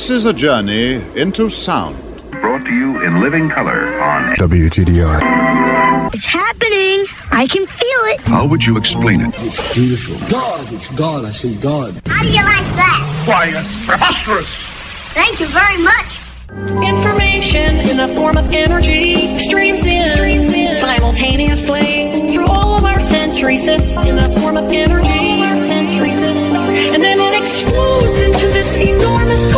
This 0.00 0.08
is 0.08 0.24
a 0.24 0.32
journey 0.32 0.94
into 1.14 1.50
sound. 1.50 1.94
Brought 2.30 2.64
to 2.64 2.74
you 2.74 3.02
in 3.02 3.20
living 3.20 3.50
color 3.50 4.00
on 4.00 4.34
WTDI. 4.36 6.14
It's 6.14 6.24
happening. 6.24 7.04
I 7.30 7.46
can 7.46 7.66
feel 7.66 8.00
it. 8.14 8.22
How 8.22 8.46
would 8.46 8.64
you 8.64 8.78
explain 8.78 9.20
it? 9.20 9.34
It's 9.36 9.74
beautiful. 9.74 10.16
God, 10.30 10.72
it's 10.72 10.90
God. 10.94 11.26
I 11.26 11.32
see 11.32 11.54
God. 11.56 12.00
How 12.06 12.22
do 12.22 12.28
you 12.30 12.42
like 12.42 12.64
that? 12.80 13.24
Why, 13.28 13.52
it's 13.54 13.86
preposterous. 13.86 14.48
Thank 15.12 15.38
you 15.38 15.48
very 15.48 15.76
much. 15.82 16.20
Information 16.82 17.80
in 17.80 17.98
the 17.98 18.08
form 18.16 18.38
of 18.38 18.50
energy 18.54 19.38
streams 19.38 19.84
in, 19.84 20.08
streams 20.08 20.46
in 20.46 20.76
simultaneously 20.78 22.32
through 22.32 22.46
all 22.46 22.74
of 22.74 22.84
our 22.84 23.00
sensory 23.00 23.58
systems 23.58 24.08
in 24.08 24.16
the 24.16 24.40
form 24.40 24.56
of 24.56 24.64
energy, 24.72 25.42
our 25.42 25.58
sensory 25.58 26.10
systems, 26.10 26.94
and 26.94 27.02
then 27.02 27.20
it 27.20 27.40
explodes 27.40 28.20
into 28.20 28.46
this 28.48 28.74
enormous 28.74 29.52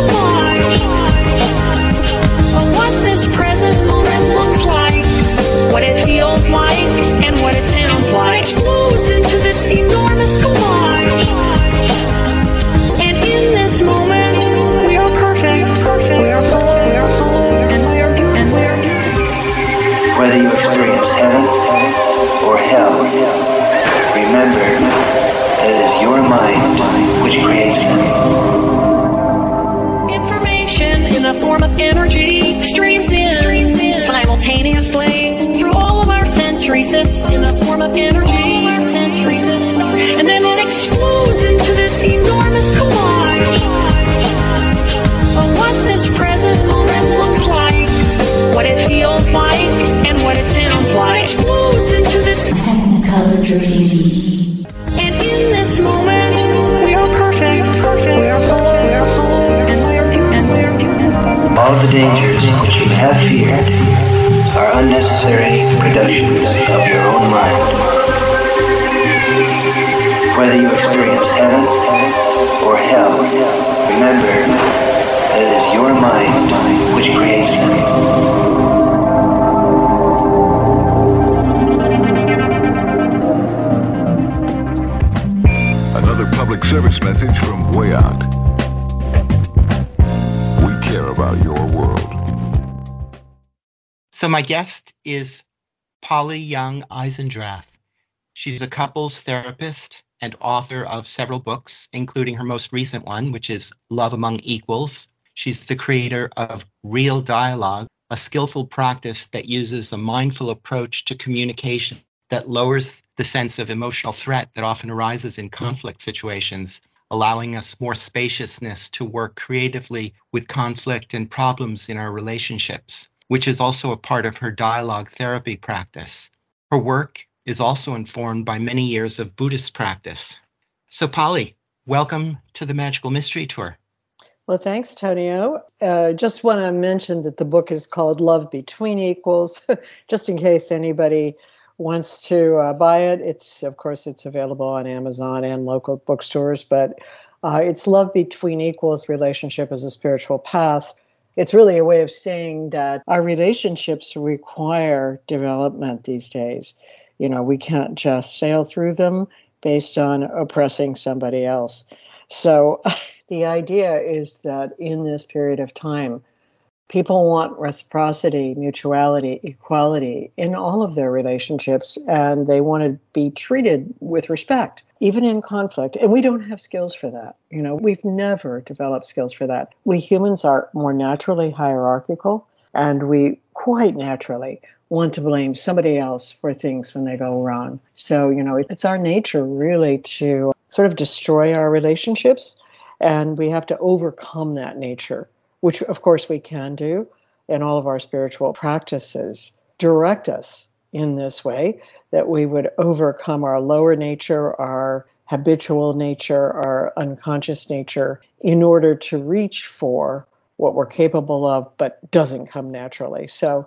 All 61.55 61.79
the 61.79 61.91
dangers 61.91 62.41
which 62.61 62.75
you 62.75 62.87
have 62.89 63.15
feared 63.29 63.67
are 64.57 64.79
unnecessary 64.79 65.61
productions 65.79 66.62
mind. 67.33 67.63
Whether 70.37 70.55
you 70.61 70.67
experience 70.71 71.25
heaven 71.25 71.65
or 72.63 72.77
hell, 72.77 73.17
remember 73.89 74.27
that 74.27 75.41
it 75.41 75.47
is 75.57 75.73
your 75.73 75.93
mind 75.93 76.95
which 76.95 77.09
creates 77.15 77.49
it. 77.49 78.83
Another 85.95 86.29
public 86.35 86.63
service 86.65 87.01
message 87.01 87.35
from 87.39 87.71
Way 87.71 87.93
Out. 87.93 88.23
We 90.61 90.87
care 90.87 91.07
about 91.07 91.43
your 91.43 91.65
world. 91.75 92.09
So, 94.11 94.29
my 94.29 94.41
guest 94.43 94.93
is 95.03 95.43
Polly 96.03 96.37
Young 96.37 96.83
Eisendrath. 96.91 97.77
She's 98.33 98.61
a 98.61 98.67
couples 98.67 99.21
therapist 99.21 100.03
and 100.19 100.35
author 100.41 100.83
of 100.83 101.07
several 101.07 101.39
books, 101.39 101.87
including 101.93 102.35
her 102.35 102.43
most 102.43 102.73
recent 102.73 103.05
one, 103.05 103.31
which 103.31 103.49
is 103.49 103.71
Love 103.89 104.11
Among 104.11 104.37
Equals. 104.43 105.07
She's 105.33 105.65
the 105.65 105.77
creator 105.77 106.29
of 106.35 106.65
Real 106.83 107.21
Dialogue, 107.21 107.87
a 108.09 108.17
skillful 108.17 108.67
practice 108.67 109.27
that 109.27 109.47
uses 109.47 109.93
a 109.93 109.97
mindful 109.97 110.49
approach 110.49 111.05
to 111.05 111.15
communication 111.15 111.99
that 112.29 112.49
lowers 112.49 113.01
the 113.15 113.23
sense 113.23 113.57
of 113.57 113.69
emotional 113.69 114.11
threat 114.11 114.49
that 114.55 114.65
often 114.65 114.89
arises 114.89 115.37
in 115.37 115.49
conflict 115.49 116.01
situations, 116.01 116.81
allowing 117.11 117.55
us 117.55 117.79
more 117.79 117.95
spaciousness 117.95 118.89
to 118.89 119.05
work 119.05 119.35
creatively 119.35 120.13
with 120.33 120.49
conflict 120.49 121.13
and 121.13 121.31
problems 121.31 121.87
in 121.87 121.95
our 121.95 122.11
relationships, 122.11 123.07
which 123.33 123.47
is 123.47 123.59
also 123.59 123.91
a 123.91 123.97
part 123.97 124.27
of 124.27 124.37
her 124.37 124.51
dialogue 124.51 125.09
therapy 125.09 125.55
practice. 125.55 126.29
Her 126.69 126.77
work 126.77 127.25
is 127.47 127.59
also 127.59 127.95
informed 127.95 128.45
by 128.45 128.59
many 128.59 128.83
years 128.83 129.19
of 129.19 129.35
Buddhist 129.35 129.73
practice. 129.73 130.37
So, 130.89 131.07
Polly, 131.07 131.55
welcome 131.87 132.37
to 132.53 132.63
the 132.63 132.75
Magical 132.75 133.09
Mystery 133.09 133.47
Tour. 133.47 133.75
Well, 134.45 134.59
thanks, 134.59 134.93
Tonio. 134.93 135.63
Uh, 135.81 136.13
just 136.13 136.43
want 136.43 136.59
to 136.59 136.71
mention 136.71 137.23
that 137.23 137.37
the 137.37 137.43
book 137.43 137.71
is 137.71 137.87
called 137.87 138.21
Love 138.21 138.51
Between 138.51 138.99
Equals, 138.99 139.67
just 140.07 140.29
in 140.29 140.37
case 140.37 140.71
anybody 140.71 141.33
wants 141.79 142.21
to 142.27 142.57
uh, 142.57 142.73
buy 142.73 142.99
it. 142.99 143.19
It's, 143.19 143.63
of 143.63 143.77
course, 143.77 144.05
it's 144.05 144.27
available 144.27 144.67
on 144.67 144.85
Amazon 144.85 145.43
and 145.43 145.65
local 145.65 145.97
bookstores, 146.05 146.63
but 146.63 146.99
uh, 147.41 147.61
it's 147.63 147.87
Love 147.87 148.13
Between 148.13 148.61
Equals 148.61 149.09
Relationship 149.09 149.71
as 149.71 149.83
a 149.83 149.89
Spiritual 149.89 150.37
Path. 150.37 150.93
It's 151.35 151.53
really 151.53 151.77
a 151.77 151.85
way 151.85 152.01
of 152.01 152.11
saying 152.11 152.69
that 152.71 153.03
our 153.07 153.23
relationships 153.23 154.15
require 154.15 155.19
development 155.27 156.03
these 156.03 156.29
days. 156.29 156.73
You 157.17 157.29
know, 157.29 157.41
we 157.41 157.57
can't 157.57 157.95
just 157.95 158.37
sail 158.37 158.63
through 158.63 158.93
them 158.93 159.27
based 159.61 159.97
on 159.97 160.23
oppressing 160.23 160.95
somebody 160.95 161.45
else. 161.45 161.85
So 162.29 162.81
the 163.29 163.45
idea 163.45 163.99
is 163.99 164.39
that 164.39 164.73
in 164.79 165.05
this 165.05 165.25
period 165.25 165.59
of 165.59 165.73
time, 165.73 166.21
people 166.89 167.29
want 167.29 167.57
reciprocity, 167.57 168.53
mutuality, 168.55 169.39
equality 169.43 170.31
in 170.37 170.53
all 170.53 170.83
of 170.83 170.95
their 170.95 171.11
relationships, 171.11 171.97
and 172.07 172.45
they 172.47 172.61
want 172.61 172.83
to 172.83 172.99
be 173.13 173.31
treated 173.31 173.93
with 173.99 174.29
respect, 174.29 174.83
even 174.99 175.23
in 175.25 175.41
conflict. 175.41 175.95
And 175.95 176.11
we 176.11 176.21
don't 176.21 176.43
have 176.43 176.61
skills 176.61 176.93
for 176.93 177.09
that. 177.09 177.35
You 177.49 177.61
know, 177.61 177.75
we've 177.75 178.03
never 178.05 178.61
developed 178.61 179.07
skills 179.07 179.33
for 179.33 179.47
that. 179.47 179.73
We 179.85 179.99
humans 179.99 180.45
are 180.45 180.69
more 180.73 180.93
naturally 180.93 181.51
hierarchical, 181.51 182.47
and 182.73 183.09
we 183.09 183.39
quite 183.53 183.95
naturally 183.95 184.61
want 184.89 185.13
to 185.13 185.21
blame 185.21 185.55
somebody 185.55 185.97
else 185.97 186.31
for 186.31 186.53
things 186.53 186.93
when 186.93 187.05
they 187.05 187.17
go 187.17 187.41
wrong. 187.41 187.79
So, 187.93 188.29
you 188.29 188.43
know, 188.43 188.57
it's 188.57 188.85
our 188.85 188.97
nature 188.97 189.43
really 189.43 189.97
to 189.99 190.53
sort 190.67 190.85
of 190.85 190.95
destroy 190.95 191.53
our 191.53 191.71
relationships 191.71 192.61
And 193.03 193.37
we 193.37 193.49
have 193.49 193.65
to 193.67 193.77
overcome 193.79 194.55
that 194.55 194.77
nature, 194.77 195.29
which 195.63 195.81
of 195.83 196.01
course 196.01 196.27
we 196.27 196.39
can 196.39 196.75
do. 196.75 197.07
And 197.47 197.63
all 197.63 197.77
of 197.77 197.87
our 197.87 197.99
spiritual 197.99 198.51
practices 198.51 199.53
direct 199.77 200.27
us 200.27 200.67
in 200.91 201.15
this 201.15 201.45
way 201.45 201.81
that 202.11 202.27
we 202.27 202.45
would 202.45 202.69
overcome 202.77 203.45
our 203.45 203.61
lower 203.61 203.95
nature, 203.95 204.59
our 204.59 205.05
habitual 205.25 205.93
nature, 205.93 206.51
our 206.51 206.91
unconscious 206.97 207.69
nature, 207.69 208.19
in 208.41 208.61
order 208.61 208.93
to 208.93 209.17
reach 209.17 209.65
for 209.67 210.27
what 210.57 210.75
we're 210.75 210.85
capable 210.85 211.45
of, 211.45 211.71
but 211.77 212.11
doesn't 212.11 212.47
come 212.47 212.69
naturally. 212.69 213.25
So, 213.25 213.65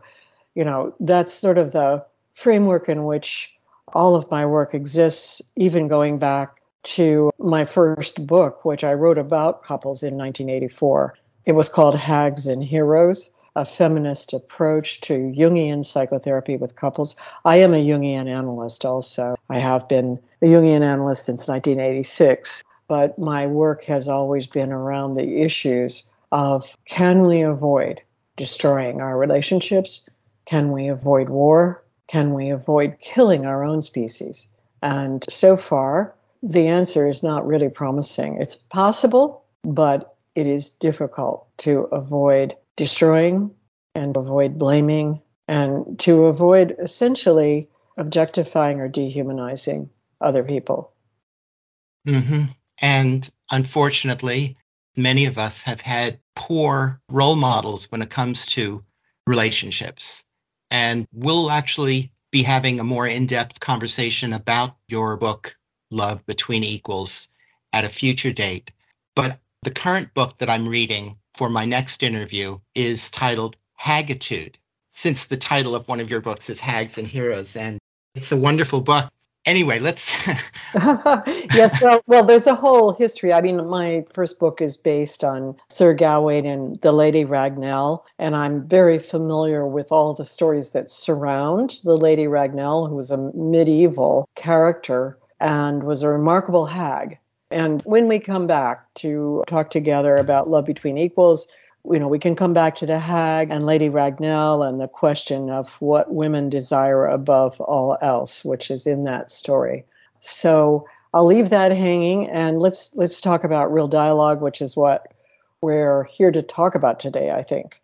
you 0.54 0.64
know, 0.64 0.94
that's 1.00 1.32
sort 1.32 1.56
of 1.56 1.72
the 1.72 2.04
framework 2.34 2.90
in 2.90 3.06
which 3.06 3.50
all 3.94 4.14
of 4.14 4.30
my 4.30 4.44
work 4.44 4.74
exists, 4.74 5.40
even 5.56 5.88
going 5.88 6.18
back 6.18 6.60
to 6.82 7.30
my 7.38 7.64
first 7.64 8.26
book, 8.26 8.66
which 8.66 8.84
I 8.84 8.92
wrote 8.92 9.18
about 9.18 9.62
couples 9.62 10.02
in 10.02 10.18
1984. 10.18 11.14
It 11.46 11.52
was 11.52 11.68
called 11.68 11.94
Hags 11.94 12.46
and 12.46 12.62
Heroes 12.62 13.30
a 13.56 13.64
feminist 13.64 14.34
approach 14.34 15.00
to 15.00 15.32
Jungian 15.34 15.82
psychotherapy 15.82 16.58
with 16.58 16.76
couples. 16.76 17.16
I 17.46 17.56
am 17.56 17.72
a 17.72 17.82
Jungian 17.82 18.28
analyst 18.28 18.84
also. 18.84 19.34
I 19.48 19.58
have 19.58 19.88
been 19.88 20.20
a 20.42 20.46
Jungian 20.46 20.82
analyst 20.82 21.24
since 21.24 21.48
1986, 21.48 22.62
but 22.86 23.18
my 23.18 23.46
work 23.46 23.82
has 23.84 24.10
always 24.10 24.46
been 24.46 24.72
around 24.72 25.14
the 25.14 25.40
issues 25.40 26.04
of 26.32 26.76
can 26.84 27.26
we 27.26 27.40
avoid 27.40 28.02
destroying 28.36 29.00
our 29.00 29.16
relationships? 29.16 30.10
Can 30.44 30.70
we 30.70 30.86
avoid 30.86 31.30
war? 31.30 31.82
Can 32.08 32.34
we 32.34 32.50
avoid 32.50 32.98
killing 33.00 33.46
our 33.46 33.64
own 33.64 33.80
species? 33.80 34.48
And 34.82 35.24
so 35.30 35.56
far, 35.56 36.14
the 36.42 36.68
answer 36.68 37.08
is 37.08 37.22
not 37.22 37.46
really 37.46 37.70
promising. 37.70 38.36
It's 38.36 38.56
possible, 38.56 39.42
but 39.64 40.14
it 40.36 40.46
is 40.46 40.68
difficult 40.68 41.48
to 41.58 41.80
avoid 41.90 42.54
destroying 42.76 43.50
and 43.94 44.16
avoid 44.16 44.58
blaming 44.58 45.20
and 45.48 45.98
to 45.98 46.26
avoid 46.26 46.76
essentially 46.78 47.68
objectifying 47.96 48.78
or 48.78 48.88
dehumanizing 48.88 49.88
other 50.20 50.44
people. 50.44 50.92
Mm-hmm. 52.06 52.42
And 52.82 53.28
unfortunately, 53.50 54.56
many 54.96 55.24
of 55.24 55.38
us 55.38 55.62
have 55.62 55.80
had 55.80 56.20
poor 56.34 57.00
role 57.10 57.36
models 57.36 57.90
when 57.90 58.02
it 58.02 58.10
comes 58.10 58.44
to 58.46 58.84
relationships. 59.26 60.24
And 60.70 61.06
we'll 61.12 61.50
actually 61.50 62.12
be 62.30 62.42
having 62.42 62.78
a 62.78 62.84
more 62.84 63.06
in 63.06 63.26
depth 63.26 63.60
conversation 63.60 64.34
about 64.34 64.76
your 64.88 65.16
book, 65.16 65.56
Love 65.90 66.26
Between 66.26 66.62
Equals, 66.62 67.28
at 67.72 67.84
a 67.84 67.88
future 67.88 68.32
date. 68.32 68.70
But 69.14 69.38
the 69.62 69.70
current 69.70 70.12
book 70.14 70.38
that 70.38 70.50
I'm 70.50 70.68
reading 70.68 71.16
for 71.34 71.50
my 71.50 71.64
next 71.64 72.02
interview 72.02 72.58
is 72.74 73.10
titled 73.10 73.56
Hagitude, 73.74 74.58
since 74.90 75.26
the 75.26 75.36
title 75.36 75.74
of 75.74 75.88
one 75.88 76.00
of 76.00 76.10
your 76.10 76.20
books 76.20 76.48
is 76.48 76.60
Hags 76.60 76.98
and 76.98 77.06
Heroes. 77.06 77.56
And 77.56 77.78
it's 78.14 78.32
a 78.32 78.36
wonderful 78.36 78.80
book. 78.80 79.10
Anyway, 79.44 79.78
let's. 79.78 80.26
yes, 81.54 81.80
well, 81.82 82.02
well, 82.06 82.24
there's 82.24 82.48
a 82.48 82.54
whole 82.54 82.92
history. 82.92 83.32
I 83.32 83.40
mean, 83.40 83.68
my 83.68 84.04
first 84.12 84.40
book 84.40 84.60
is 84.60 84.76
based 84.76 85.22
on 85.22 85.56
Sir 85.70 85.94
Gawain 85.94 86.46
and 86.46 86.80
the 86.80 86.92
Lady 86.92 87.24
Ragnell, 87.24 88.02
and 88.18 88.34
I'm 88.34 88.66
very 88.66 88.98
familiar 88.98 89.66
with 89.66 89.92
all 89.92 90.14
the 90.14 90.24
stories 90.24 90.70
that 90.70 90.90
surround 90.90 91.80
the 91.84 91.96
Lady 91.96 92.24
Ragnell, 92.24 92.88
who 92.88 92.96
was 92.96 93.12
a 93.12 93.32
medieval 93.34 94.28
character 94.34 95.18
and 95.38 95.84
was 95.84 96.02
a 96.02 96.08
remarkable 96.08 96.66
hag. 96.66 97.18
And 97.50 97.82
when 97.82 98.08
we 98.08 98.18
come 98.18 98.46
back 98.46 98.92
to 98.94 99.44
talk 99.46 99.70
together 99.70 100.16
about 100.16 100.50
love 100.50 100.64
between 100.64 100.98
equals, 100.98 101.46
you 101.84 102.00
know, 102.00 102.08
we 102.08 102.18
can 102.18 102.34
come 102.34 102.52
back 102.52 102.74
to 102.76 102.86
the 102.86 102.98
hag 102.98 103.50
and 103.50 103.64
Lady 103.64 103.88
Ragnell 103.88 104.68
and 104.68 104.80
the 104.80 104.88
question 104.88 105.50
of 105.50 105.80
what 105.80 106.12
women 106.12 106.50
desire 106.50 107.06
above 107.06 107.60
all 107.60 107.96
else, 108.02 108.44
which 108.44 108.70
is 108.70 108.86
in 108.86 109.04
that 109.04 109.30
story. 109.30 109.84
So 110.18 110.88
I'll 111.14 111.24
leave 111.24 111.50
that 111.50 111.70
hanging 111.70 112.28
and 112.28 112.58
let's 112.58 112.94
let's 112.96 113.20
talk 113.20 113.44
about 113.44 113.72
real 113.72 113.86
dialogue, 113.86 114.42
which 114.42 114.60
is 114.60 114.76
what 114.76 115.14
we're 115.60 116.04
here 116.04 116.32
to 116.32 116.42
talk 116.42 116.74
about 116.74 116.98
today, 116.98 117.30
I 117.30 117.42
think. 117.42 117.80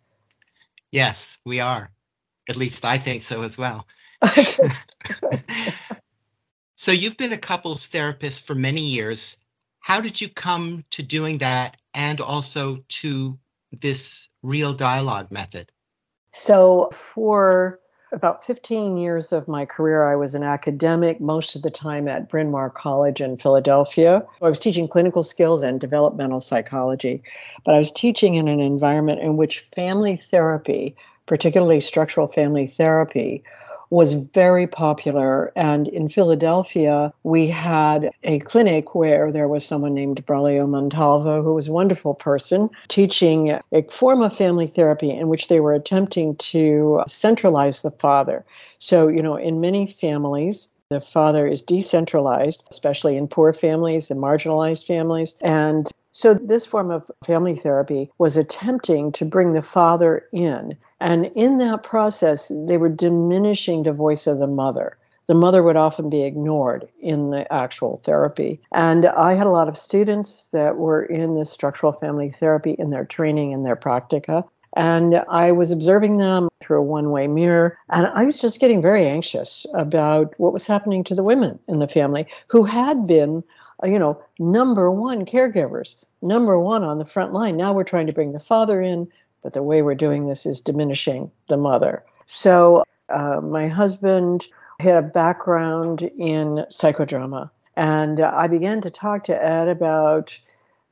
Yes, 0.90 1.38
we 1.44 1.60
are. 1.60 1.90
At 2.48 2.56
least 2.56 2.84
I 2.84 2.98
think 2.98 3.22
so 3.22 3.42
as 3.42 3.56
well. 3.56 3.86
so 6.74 6.90
you've 6.90 7.16
been 7.16 7.32
a 7.32 7.38
couples 7.38 7.86
therapist 7.86 8.44
for 8.44 8.56
many 8.56 8.82
years 8.82 9.36
how 9.82 10.00
did 10.00 10.20
you 10.20 10.28
come 10.28 10.84
to 10.90 11.02
doing 11.02 11.38
that 11.38 11.76
and 11.92 12.20
also 12.20 12.82
to 12.88 13.38
this 13.80 14.28
real 14.42 14.72
dialogue 14.72 15.30
method? 15.30 15.70
So, 16.32 16.88
for 16.92 17.78
about 18.12 18.44
15 18.44 18.96
years 18.96 19.32
of 19.32 19.48
my 19.48 19.64
career, 19.64 20.10
I 20.10 20.16
was 20.16 20.34
an 20.34 20.42
academic, 20.42 21.20
most 21.20 21.56
of 21.56 21.62
the 21.62 21.70
time 21.70 22.08
at 22.08 22.28
Bryn 22.28 22.50
Mawr 22.50 22.70
College 22.70 23.20
in 23.20 23.38
Philadelphia. 23.38 24.24
I 24.40 24.48
was 24.48 24.60
teaching 24.60 24.86
clinical 24.86 25.22
skills 25.22 25.62
and 25.62 25.80
developmental 25.80 26.40
psychology, 26.40 27.22
but 27.64 27.74
I 27.74 27.78
was 27.78 27.90
teaching 27.90 28.34
in 28.34 28.48
an 28.48 28.60
environment 28.60 29.20
in 29.20 29.36
which 29.36 29.60
family 29.74 30.16
therapy, 30.16 30.94
particularly 31.26 31.80
structural 31.80 32.28
family 32.28 32.66
therapy, 32.66 33.42
was 33.92 34.14
very 34.14 34.66
popular. 34.66 35.52
And 35.54 35.86
in 35.88 36.08
Philadelphia, 36.08 37.12
we 37.24 37.46
had 37.46 38.10
a 38.22 38.38
clinic 38.38 38.94
where 38.94 39.30
there 39.30 39.48
was 39.48 39.66
someone 39.66 39.92
named 39.92 40.24
Braulio 40.24 40.66
Montalvo, 40.66 41.42
who 41.42 41.52
was 41.52 41.68
a 41.68 41.72
wonderful 41.72 42.14
person, 42.14 42.70
teaching 42.88 43.50
a 43.70 43.82
form 43.90 44.22
of 44.22 44.34
family 44.34 44.66
therapy 44.66 45.10
in 45.10 45.28
which 45.28 45.48
they 45.48 45.60
were 45.60 45.74
attempting 45.74 46.36
to 46.36 47.02
centralize 47.06 47.82
the 47.82 47.90
father. 47.90 48.46
So, 48.78 49.08
you 49.08 49.22
know, 49.22 49.36
in 49.36 49.60
many 49.60 49.86
families, 49.86 50.68
the 50.88 50.98
father 50.98 51.46
is 51.46 51.60
decentralized, 51.60 52.64
especially 52.70 53.18
in 53.18 53.28
poor 53.28 53.52
families 53.52 54.10
and 54.10 54.18
marginalized 54.18 54.86
families. 54.86 55.36
And 55.42 55.90
so, 56.12 56.34
this 56.34 56.66
form 56.66 56.90
of 56.90 57.10
family 57.24 57.56
therapy 57.56 58.10
was 58.18 58.36
attempting 58.36 59.12
to 59.12 59.24
bring 59.24 59.52
the 59.52 59.62
father 59.62 60.24
in 60.32 60.76
and 61.02 61.26
in 61.34 61.56
that 61.56 61.82
process, 61.82 62.52
they 62.66 62.76
were 62.76 62.88
diminishing 62.88 63.82
the 63.82 63.92
voice 63.92 64.28
of 64.28 64.38
the 64.38 64.46
mother. 64.46 64.96
The 65.26 65.34
mother 65.34 65.62
would 65.62 65.76
often 65.76 66.08
be 66.08 66.22
ignored 66.22 66.88
in 67.00 67.30
the 67.30 67.52
actual 67.52 67.96
therapy. 67.96 68.60
And 68.72 69.06
I 69.06 69.34
had 69.34 69.48
a 69.48 69.50
lot 69.50 69.68
of 69.68 69.76
students 69.76 70.48
that 70.48 70.76
were 70.76 71.02
in 71.02 71.34
this 71.34 71.50
structural 71.50 71.92
family 71.92 72.28
therapy 72.28 72.76
in 72.78 72.90
their 72.90 73.04
training 73.04 73.52
and 73.52 73.66
their 73.66 73.74
practica. 73.74 74.44
And 74.76 75.24
I 75.28 75.50
was 75.50 75.72
observing 75.72 76.18
them 76.18 76.48
through 76.60 76.78
a 76.78 76.84
one 76.84 77.10
way 77.10 77.26
mirror. 77.26 77.76
And 77.90 78.06
I 78.06 78.24
was 78.24 78.40
just 78.40 78.60
getting 78.60 78.80
very 78.80 79.06
anxious 79.06 79.66
about 79.74 80.34
what 80.38 80.52
was 80.52 80.68
happening 80.68 81.02
to 81.04 81.16
the 81.16 81.24
women 81.24 81.58
in 81.66 81.80
the 81.80 81.88
family 81.88 82.26
who 82.46 82.62
had 82.62 83.08
been, 83.08 83.42
you 83.84 83.98
know, 83.98 84.22
number 84.38 84.90
one 84.90 85.24
caregivers, 85.24 85.96
number 86.20 86.58
one 86.58 86.82
on 86.84 86.98
the 86.98 87.04
front 87.04 87.32
line. 87.32 87.56
Now 87.56 87.72
we're 87.72 87.84
trying 87.84 88.06
to 88.06 88.12
bring 88.12 88.32
the 88.32 88.40
father 88.40 88.80
in 88.80 89.08
but 89.42 89.52
the 89.52 89.62
way 89.62 89.82
we're 89.82 89.94
doing 89.94 90.26
this 90.26 90.46
is 90.46 90.60
diminishing 90.60 91.30
the 91.48 91.56
mother. 91.56 92.04
So, 92.26 92.84
uh, 93.08 93.40
my 93.40 93.68
husband 93.68 94.46
had 94.80 94.96
a 94.96 95.02
background 95.02 96.02
in 96.16 96.64
psychodrama, 96.70 97.50
and 97.76 98.20
uh, 98.20 98.32
I 98.34 98.46
began 98.46 98.80
to 98.82 98.90
talk 98.90 99.24
to 99.24 99.44
Ed 99.44 99.68
about 99.68 100.38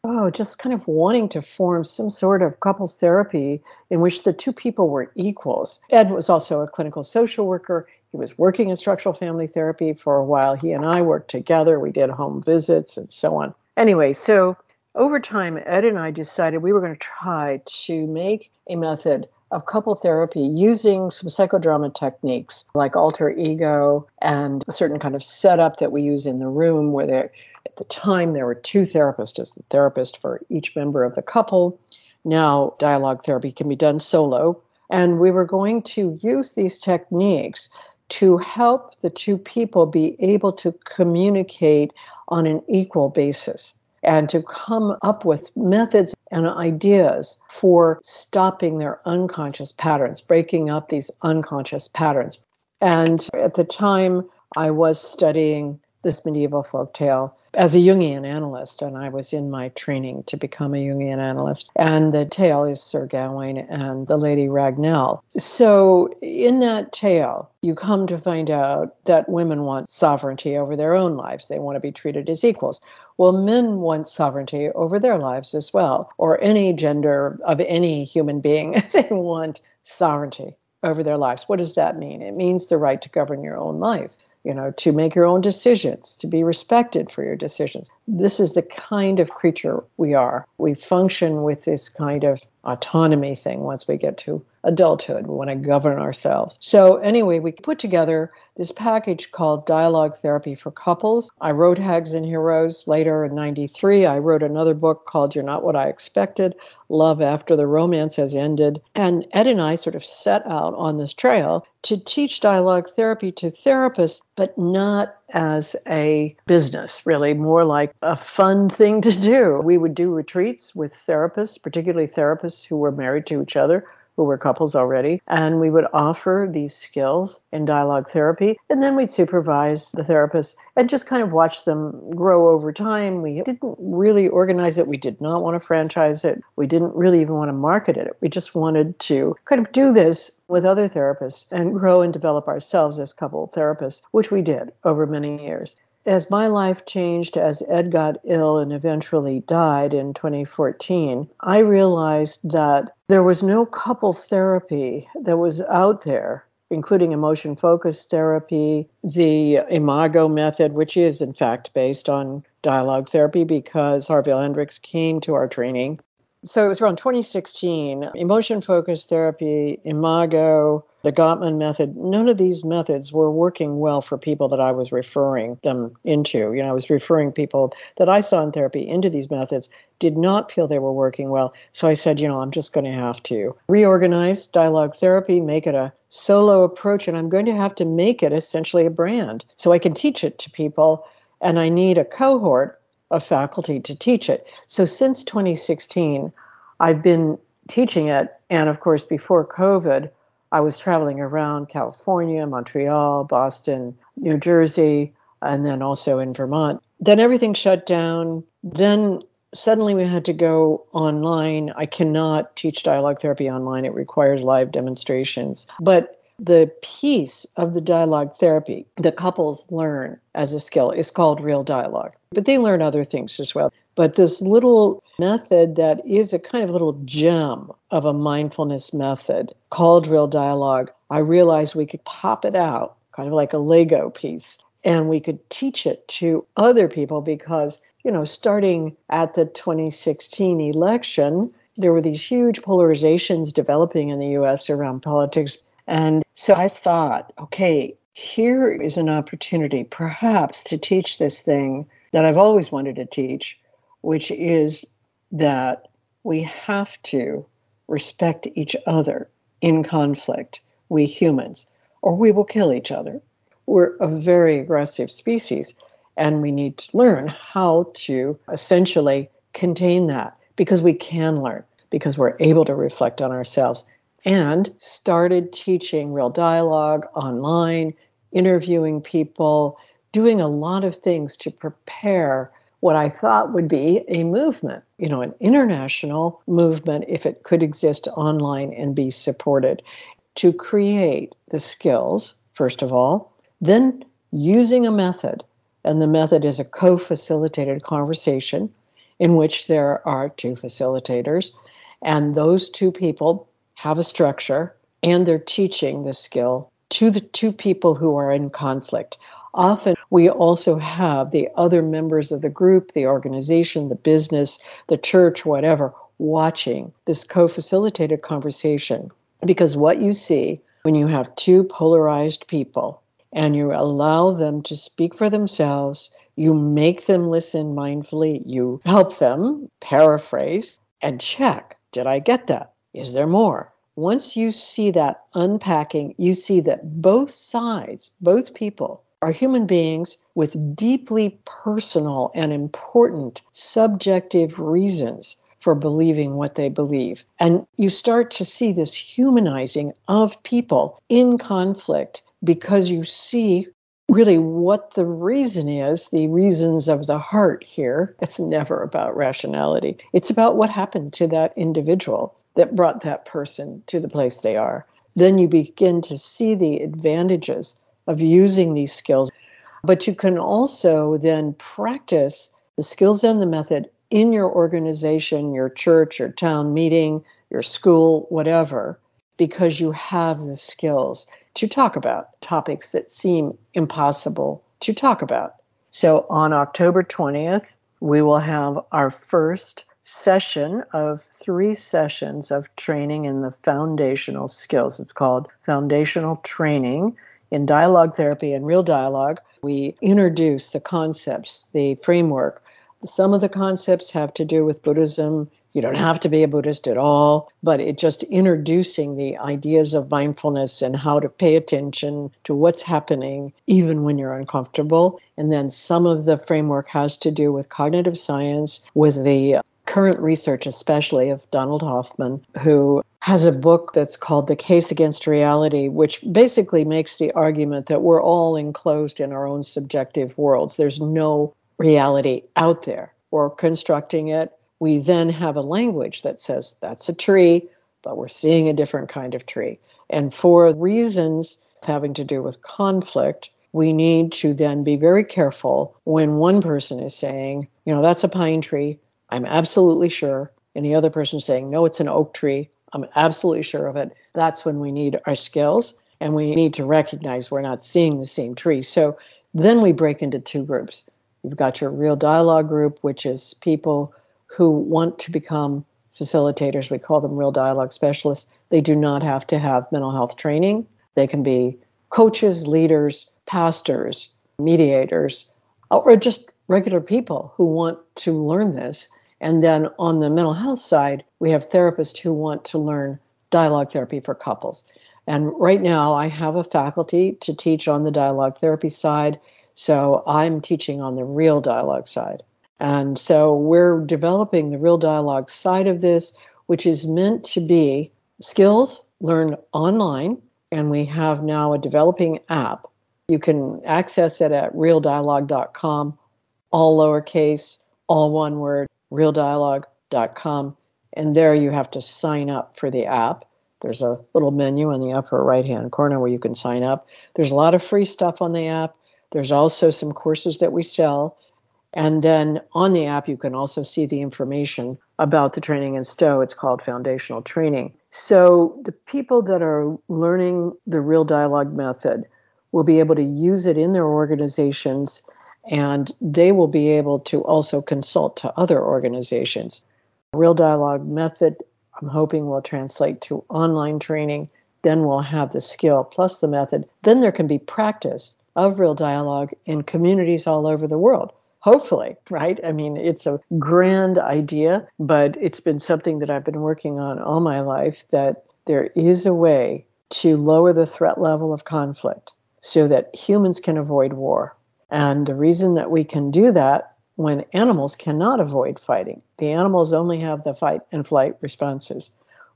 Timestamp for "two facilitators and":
300.30-302.34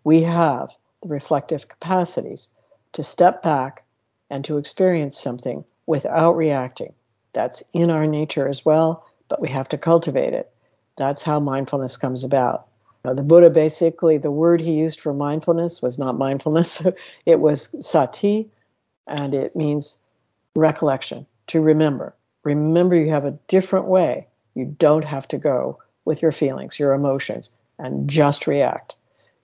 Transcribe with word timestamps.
We 0.05 0.23
have 0.23 0.71
the 1.03 1.09
reflective 1.09 1.69
capacities 1.69 2.49
to 2.93 3.03
step 3.03 3.43
back 3.43 3.85
and 4.31 4.45
to 4.45 4.59
experience 4.59 5.19
something 5.19 5.65
without 5.87 6.33
reacting. 6.33 6.93
That's 7.35 7.63
in 7.73 7.91
our 7.91 8.07
nature 8.07 8.49
as 8.49 8.65
well, 8.65 9.05
but 9.29 9.41
we 9.41 9.49
have 9.51 9.69
to 9.69 9.79
cultivate 9.79 10.33
it. 10.33 10.51
That's 10.97 11.23
how 11.23 11.41
mindfulness 11.41 11.97
comes 11.97 12.25
about. 12.25 12.67
Now, 13.05 13.13
the 13.13 13.23
Buddha 13.23 13.51
basically, 13.51 14.17
the 14.17 14.31
word 14.31 14.61
he 14.61 14.73
used 14.73 14.99
for 14.99 15.13
mindfulness 15.13 15.83
was 15.83 15.99
not 15.99 16.17
mindfulness, 16.17 16.87
it 17.27 17.41
was 17.41 17.75
sati, 17.87 18.51
and 19.07 19.35
it 19.35 19.55
means 19.55 19.99
recollection, 20.57 21.27
to 21.49 21.61
remember. 21.61 22.15
Remember, 22.45 22.95
you 22.95 23.11
have 23.11 23.25
a 23.25 23.39
different 23.49 23.87
way. 23.87 24.27
You 24.55 24.67
don't 24.79 25.05
have 25.05 25.27
to 25.29 25.39
go 25.39 25.79
with 26.05 26.23
your 26.23 26.33
feelings, 26.33 26.79
your 26.79 26.93
emotions, 26.93 27.51
and 27.79 28.09
just 28.09 28.47
react. 28.47 28.95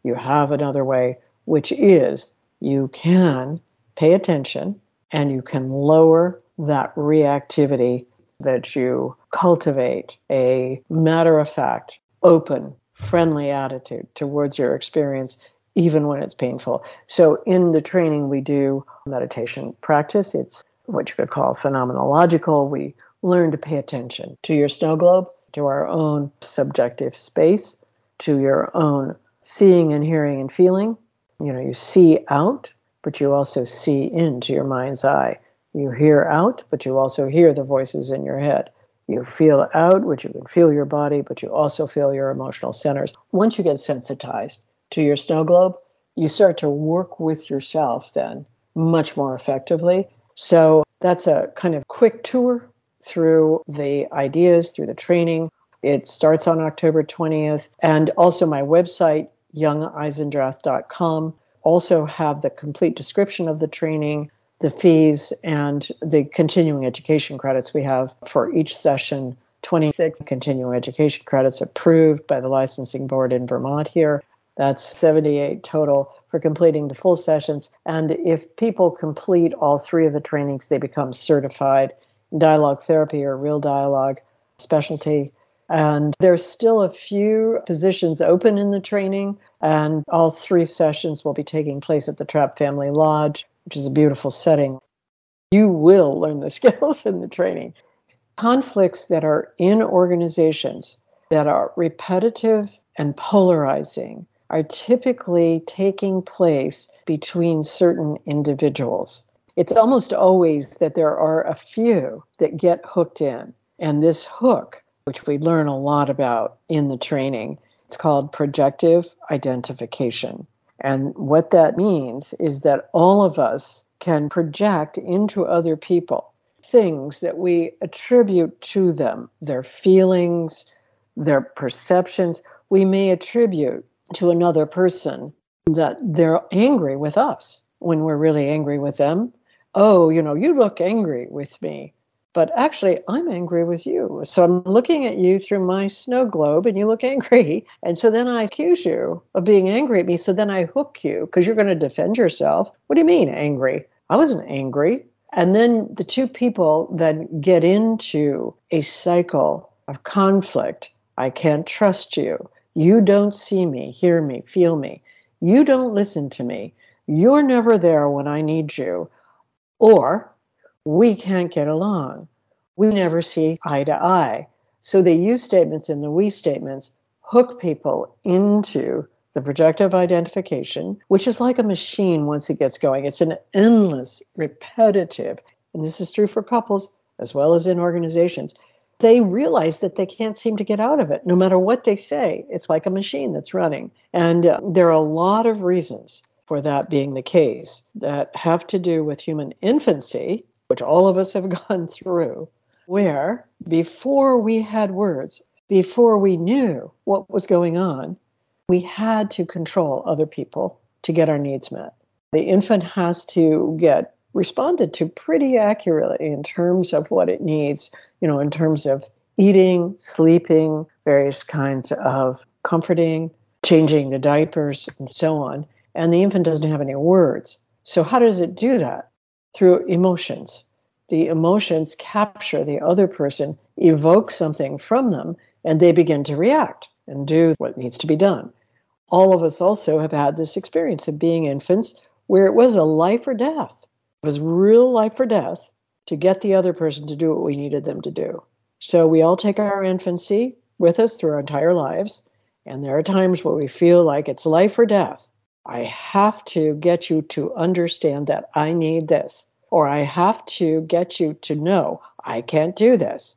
You 0.02 0.14
have 0.14 0.52
another 0.52 0.84
way, 0.84 1.18
which 1.46 1.72
is 1.72 2.36
you 2.60 2.88
can 2.92 3.60
pay 3.96 4.12
attention 4.12 4.80
and 5.10 5.32
you 5.32 5.42
can 5.42 5.70
lower 5.70 6.40
that 6.58 6.94
reactivity 6.94 8.06
that 8.40 8.74
you 8.76 9.16
cultivate 9.30 10.16
a 10.30 10.80
matter 10.88 11.38
of 11.38 11.48
fact, 11.48 11.98
open, 12.22 12.74
friendly 12.94 13.50
attitude 13.50 14.06
towards 14.14 14.58
your 14.58 14.74
experience, 14.74 15.42
even 15.74 16.06
when 16.06 16.22
it's 16.22 16.34
painful. 16.34 16.84
So, 17.06 17.42
in 17.46 17.72
the 17.72 17.80
training, 17.80 18.28
we 18.28 18.40
do 18.40 18.84
meditation 19.06 19.74
practice. 19.80 20.34
It's 20.34 20.64
what 20.92 21.08
you 21.08 21.16
could 21.16 21.30
call 21.30 21.54
phenomenological. 21.54 22.68
We 22.68 22.94
learn 23.22 23.50
to 23.52 23.58
pay 23.58 23.76
attention 23.76 24.36
to 24.42 24.54
your 24.54 24.68
snow 24.68 24.96
globe, 24.96 25.28
to 25.52 25.66
our 25.66 25.86
own 25.86 26.30
subjective 26.40 27.16
space, 27.16 27.84
to 28.18 28.40
your 28.40 28.70
own 28.74 29.16
seeing 29.42 29.92
and 29.92 30.04
hearing 30.04 30.40
and 30.40 30.52
feeling. 30.52 30.96
You 31.40 31.52
know, 31.52 31.60
you 31.60 31.72
see 31.72 32.20
out, 32.28 32.72
but 33.02 33.20
you 33.20 33.32
also 33.32 33.64
see 33.64 34.10
into 34.12 34.52
your 34.52 34.64
mind's 34.64 35.04
eye. 35.04 35.38
You 35.72 35.90
hear 35.90 36.24
out, 36.24 36.64
but 36.70 36.84
you 36.84 36.98
also 36.98 37.28
hear 37.28 37.54
the 37.54 37.64
voices 37.64 38.10
in 38.10 38.24
your 38.24 38.38
head. 38.38 38.70
You 39.06 39.24
feel 39.24 39.68
out, 39.74 40.04
which 40.04 40.24
you 40.24 40.30
can 40.30 40.46
feel 40.46 40.72
your 40.72 40.84
body, 40.84 41.20
but 41.20 41.42
you 41.42 41.52
also 41.52 41.86
feel 41.86 42.14
your 42.14 42.30
emotional 42.30 42.72
centers. 42.72 43.14
Once 43.32 43.58
you 43.58 43.64
get 43.64 43.80
sensitized 43.80 44.60
to 44.90 45.02
your 45.02 45.16
snow 45.16 45.44
globe, 45.44 45.74
you 46.16 46.28
start 46.28 46.58
to 46.58 46.68
work 46.68 47.18
with 47.18 47.48
yourself 47.50 48.12
then 48.14 48.46
much 48.74 49.16
more 49.16 49.34
effectively 49.34 50.08
So 50.40 50.84
that's 51.00 51.26
a 51.26 51.52
kind 51.54 51.74
of 51.74 51.86
quick 51.88 52.22
tour 52.22 52.66
through 53.02 53.62
the 53.68 54.10
ideas, 54.12 54.72
through 54.72 54.86
the 54.86 54.94
training. 54.94 55.50
It 55.82 56.06
starts 56.06 56.48
on 56.48 56.60
October 56.60 57.02
20th. 57.02 57.68
And 57.80 58.08
also 58.16 58.46
my 58.46 58.62
website, 58.62 59.28
youngeisendrath.com, 59.54 61.34
also 61.60 62.06
have 62.06 62.40
the 62.40 62.48
complete 62.48 62.96
description 62.96 63.48
of 63.48 63.58
the 63.58 63.68
training, 63.68 64.30
the 64.60 64.70
fees, 64.70 65.34
and 65.44 65.86
the 66.00 66.24
continuing 66.24 66.86
education 66.86 67.36
credits 67.36 67.74
we 67.74 67.82
have 67.82 68.14
for 68.26 68.50
each 68.54 68.74
session 68.74 69.36
26 69.60 70.22
continuing 70.24 70.74
education 70.74 71.22
credits 71.26 71.60
approved 71.60 72.26
by 72.26 72.40
the 72.40 72.48
licensing 72.48 73.06
board 73.06 73.30
in 73.30 73.46
Vermont 73.46 73.88
here. 73.88 74.22
That's 74.56 74.82
78 74.82 75.62
total 75.62 76.10
for 76.30 76.38
completing 76.38 76.88
the 76.88 76.94
full 76.94 77.16
sessions. 77.16 77.70
And 77.86 78.12
if 78.12 78.56
people 78.56 78.90
complete 78.90 79.54
all 79.54 79.78
three 79.78 80.06
of 80.06 80.12
the 80.12 80.20
trainings, 80.20 80.68
they 80.68 80.78
become 80.78 81.12
certified 81.12 81.92
dialogue 82.38 82.82
therapy 82.82 83.24
or 83.24 83.36
real 83.36 83.58
dialogue 83.58 84.20
specialty. 84.58 85.32
And 85.68 86.14
there's 86.20 86.44
still 86.44 86.82
a 86.82 86.90
few 86.90 87.60
positions 87.66 88.20
open 88.20 88.58
in 88.58 88.70
the 88.72 88.80
training, 88.80 89.38
and 89.60 90.04
all 90.08 90.30
three 90.30 90.64
sessions 90.64 91.24
will 91.24 91.34
be 91.34 91.44
taking 91.44 91.80
place 91.80 92.08
at 92.08 92.18
the 92.18 92.24
Trapp 92.24 92.58
Family 92.58 92.90
Lodge, 92.90 93.46
which 93.64 93.76
is 93.76 93.86
a 93.86 93.90
beautiful 93.90 94.30
setting. 94.30 94.80
You 95.52 95.68
will 95.68 96.18
learn 96.18 96.40
the 96.40 96.50
skills 96.58 97.06
in 97.06 97.20
the 97.20 97.28
training 97.28 97.74
conflicts 98.40 99.06
that 99.06 99.22
are 99.22 99.52
in 99.58 99.82
organizations 99.82 100.96
that 101.28 101.46
are 101.46 101.72
repetitive 101.76 102.78
and 102.96 103.14
polarizing 103.14 104.26
are 104.50 104.64
typically 104.64 105.62
taking 105.66 106.20
place 106.22 106.90
between 107.06 107.62
certain 107.62 108.18
individuals. 108.26 109.24
It's 109.56 109.72
almost 109.72 110.12
always 110.12 110.76
that 110.76 110.94
there 110.94 111.16
are 111.16 111.46
a 111.46 111.54
few 111.54 112.22
that 112.38 112.56
get 112.56 112.80
hooked 112.84 113.20
in. 113.20 113.54
And 113.78 114.02
this 114.02 114.26
hook, 114.26 114.82
which 115.04 115.26
we 115.26 115.38
learn 115.38 115.66
a 115.66 115.78
lot 115.78 116.10
about 116.10 116.58
in 116.68 116.88
the 116.88 116.98
training, 116.98 117.58
it's 117.86 117.96
called 117.96 118.32
projective 118.32 119.14
identification. 119.30 120.46
And 120.80 121.14
what 121.14 121.50
that 121.50 121.76
means 121.76 122.34
is 122.34 122.62
that 122.62 122.88
all 122.92 123.24
of 123.24 123.38
us 123.38 123.84
can 123.98 124.28
project 124.28 124.98
into 124.98 125.46
other 125.46 125.76
people 125.76 126.26
things 126.62 127.20
that 127.20 127.38
we 127.38 127.72
attribute 127.80 128.60
to 128.60 128.92
them, 128.92 129.28
their 129.40 129.62
feelings, 129.62 130.66
their 131.16 131.40
perceptions, 131.40 132.42
we 132.68 132.84
may 132.84 133.10
attribute 133.10 133.84
to 134.14 134.30
another 134.30 134.66
person 134.66 135.32
that 135.66 135.98
they're 136.02 136.40
angry 136.52 136.96
with 136.96 137.16
us 137.16 137.62
when 137.78 138.00
we're 138.00 138.16
really 138.16 138.48
angry 138.48 138.78
with 138.78 138.96
them. 138.96 139.32
Oh, 139.74 140.08
you 140.08 140.22
know, 140.22 140.34
you 140.34 140.58
look 140.58 140.80
angry 140.80 141.28
with 141.30 141.60
me, 141.62 141.92
but 142.32 142.50
actually, 142.56 143.00
I'm 143.08 143.28
angry 143.28 143.64
with 143.64 143.86
you. 143.86 144.20
So 144.24 144.44
I'm 144.44 144.62
looking 144.62 145.06
at 145.06 145.16
you 145.16 145.38
through 145.38 145.66
my 145.66 145.86
snow 145.86 146.24
globe 146.24 146.66
and 146.66 146.78
you 146.78 146.86
look 146.86 147.02
angry. 147.02 147.66
And 147.82 147.98
so 147.98 148.10
then 148.10 148.28
I 148.28 148.42
accuse 148.42 148.84
you 148.84 149.22
of 149.34 149.44
being 149.44 149.68
angry 149.68 150.00
at 150.00 150.06
me. 150.06 150.16
So 150.16 150.32
then 150.32 150.50
I 150.50 150.64
hook 150.64 151.00
you 151.02 151.26
because 151.26 151.46
you're 151.46 151.56
going 151.56 151.66
to 151.66 151.74
defend 151.74 152.16
yourself. 152.16 152.70
What 152.86 152.94
do 152.94 153.00
you 153.00 153.06
mean, 153.06 153.28
angry? 153.28 153.84
I 154.10 154.16
wasn't 154.16 154.48
angry. 154.48 155.04
And 155.32 155.54
then 155.54 155.88
the 155.92 156.04
two 156.04 156.26
people 156.26 156.92
then 156.94 157.40
get 157.40 157.64
into 157.64 158.54
a 158.70 158.80
cycle 158.80 159.72
of 159.88 160.02
conflict. 160.02 160.90
I 161.16 161.30
can't 161.30 161.66
trust 161.66 162.16
you. 162.16 162.48
You 162.74 163.00
don't 163.00 163.34
see 163.34 163.66
me, 163.66 163.90
hear 163.90 164.22
me, 164.22 164.42
feel 164.46 164.76
me. 164.76 165.02
You 165.40 165.64
don't 165.64 165.94
listen 165.94 166.30
to 166.30 166.44
me. 166.44 166.74
You're 167.06 167.42
never 167.42 167.76
there 167.76 168.08
when 168.08 168.28
I 168.28 168.40
need 168.40 168.78
you. 168.78 169.10
Or 169.78 170.32
we 170.84 171.14
can't 171.14 171.52
get 171.52 171.68
along. 171.68 172.28
We 172.76 172.88
never 172.88 173.22
see 173.22 173.58
eye 173.64 173.84
to 173.84 173.94
eye. 173.94 174.46
So 174.82 175.02
they 175.02 175.14
use 175.14 175.42
statements 175.42 175.88
in 175.88 176.00
the 176.00 176.10
we 176.10 176.30
statements, 176.30 176.92
hook 177.20 177.60
people 177.60 178.14
into 178.24 179.06
the 179.32 179.42
projective 179.42 179.94
identification, 179.94 180.98
which 181.08 181.28
is 181.28 181.40
like 181.40 181.58
a 181.58 181.62
machine 181.62 182.26
once 182.26 182.50
it 182.50 182.58
gets 182.58 182.78
going. 182.78 183.04
It's 183.04 183.20
an 183.20 183.36
endless, 183.54 184.22
repetitive, 184.36 185.38
and 185.74 185.82
this 185.82 186.00
is 186.00 186.12
true 186.12 186.26
for 186.26 186.42
couples 186.42 186.96
as 187.18 187.34
well 187.34 187.54
as 187.54 187.66
in 187.66 187.78
organizations. 187.78 188.54
They 189.00 189.20
realize 189.20 189.80
that 189.80 189.96
they 189.96 190.06
can't 190.06 190.38
seem 190.38 190.56
to 190.56 190.64
get 190.64 190.80
out 190.80 191.00
of 191.00 191.10
it, 191.10 191.26
no 191.26 191.34
matter 191.34 191.58
what 191.58 191.84
they 191.84 191.96
say. 191.96 192.44
It's 192.48 192.68
like 192.68 192.86
a 192.86 192.90
machine 192.90 193.32
that's 193.32 193.54
running. 193.54 193.90
And 194.12 194.46
uh, 194.46 194.60
there 194.62 194.88
are 194.88 194.90
a 194.90 195.00
lot 195.00 195.46
of 195.46 195.62
reasons 195.62 196.22
for 196.46 196.60
that 196.60 196.90
being 196.90 197.14
the 197.14 197.22
case 197.22 197.82
that 197.94 198.34
have 198.34 198.66
to 198.68 198.78
do 198.78 199.04
with 199.04 199.20
human 199.20 199.54
infancy, 199.62 200.44
which 200.68 200.82
all 200.82 201.08
of 201.08 201.16
us 201.16 201.32
have 201.32 201.48
gone 201.68 201.86
through, 201.86 202.48
where 202.86 203.46
before 203.68 204.38
we 204.38 204.60
had 204.60 204.90
words, 204.90 205.42
before 205.68 206.18
we 206.18 206.36
knew 206.36 206.90
what 207.04 207.30
was 207.30 207.46
going 207.46 207.78
on, 207.78 208.16
we 208.68 208.80
had 208.80 209.30
to 209.30 209.46
control 209.46 210.02
other 210.04 210.26
people 210.26 210.78
to 211.02 211.12
get 211.12 211.28
our 211.28 211.38
needs 211.38 211.72
met. 211.72 211.94
The 212.32 212.42
infant 212.42 212.82
has 212.82 213.24
to 213.26 213.76
get 213.80 214.14
responded 214.34 214.92
to 214.94 215.08
pretty 215.08 215.56
accurately 215.56 216.26
in 216.26 216.42
terms 216.42 216.92
of 216.92 217.10
what 217.10 217.28
it 217.28 217.40
needs, 217.40 217.90
you 218.20 218.28
know, 218.28 218.38
in 218.38 218.50
terms 218.50 218.86
of 218.86 219.04
eating, 219.36 219.94
sleeping, 219.96 220.86
various 221.04 221.42
kinds 221.42 221.92
of 221.92 222.44
comforting, 222.62 223.30
changing 223.64 224.10
the 224.10 224.18
diapers, 224.18 224.88
and 224.98 225.08
so 225.08 225.38
on. 225.38 225.66
And 225.94 226.12
the 226.12 226.22
infant 226.22 226.44
doesn't 226.44 226.70
have 226.70 226.80
any 226.80 226.94
words. 226.94 227.58
So, 227.82 228.02
how 228.02 228.18
does 228.18 228.40
it 228.40 228.54
do 228.54 228.78
that? 228.78 229.10
Through 229.54 229.86
emotions. 229.86 230.64
The 231.08 231.26
emotions 231.26 231.96
capture 231.98 232.64
the 232.64 232.80
other 232.80 233.08
person, 233.08 233.58
evoke 233.78 234.30
something 234.30 234.78
from 234.78 235.08
them, 235.08 235.36
and 235.64 235.80
they 235.80 235.90
begin 235.90 236.22
to 236.24 236.36
react 236.36 236.88
and 237.08 237.26
do 237.26 237.54
what 237.58 237.76
needs 237.76 237.98
to 237.98 238.06
be 238.06 238.16
done 238.16 238.52
all 239.10 239.34
of 239.34 239.42
us 239.42 239.60
also 239.60 239.98
have 239.98 240.12
had 240.12 240.36
this 240.36 240.56
experience 240.56 241.08
of 241.08 241.18
being 241.18 241.46
infants 241.46 241.94
where 242.26 242.46
it 242.46 242.54
was 242.54 242.76
a 242.76 242.84
life 242.84 243.26
or 243.26 243.34
death. 243.34 243.84
It 244.22 244.26
was 244.26 244.40
real 244.40 244.92
life 244.92 245.18
or 245.18 245.26
death 245.26 245.70
to 246.06 246.16
get 246.16 246.40
the 246.40 246.54
other 246.54 246.72
person 246.72 247.06
to 247.06 247.16
do 247.16 247.30
what 247.30 247.42
we 247.42 247.56
needed 247.56 247.84
them 247.84 248.02
to 248.02 248.10
do. 248.10 248.42
So 248.78 249.06
we 249.06 249.22
all 249.22 249.36
take 249.36 249.58
our 249.58 249.82
infancy 249.82 250.56
with 250.78 251.00
us 251.00 251.16
through 251.16 251.32
our 251.32 251.40
entire 251.40 251.72
lives. 251.72 252.22
And 252.66 252.84
there 252.84 252.96
are 252.98 253.02
times 253.02 253.44
where 253.44 253.54
we 253.54 253.66
feel 253.66 254.04
like 254.04 254.28
it's 254.28 254.44
life 254.44 254.78
or 254.78 254.84
death. 254.84 255.30
I 255.66 255.84
have 255.84 256.44
to 256.46 256.74
get 256.74 257.08
you 257.08 257.22
to 257.22 257.54
understand 257.54 258.26
that 258.26 258.50
I 258.54 258.72
need 258.72 259.08
this, 259.08 259.50
or 259.70 259.88
I 259.88 260.00
have 260.00 260.44
to 260.46 260.82
get 260.82 261.18
you 261.18 261.34
to 261.34 261.54
know 261.54 262.02
I 262.24 262.42
can't 262.42 262.76
do 262.76 262.96
this. 262.96 263.36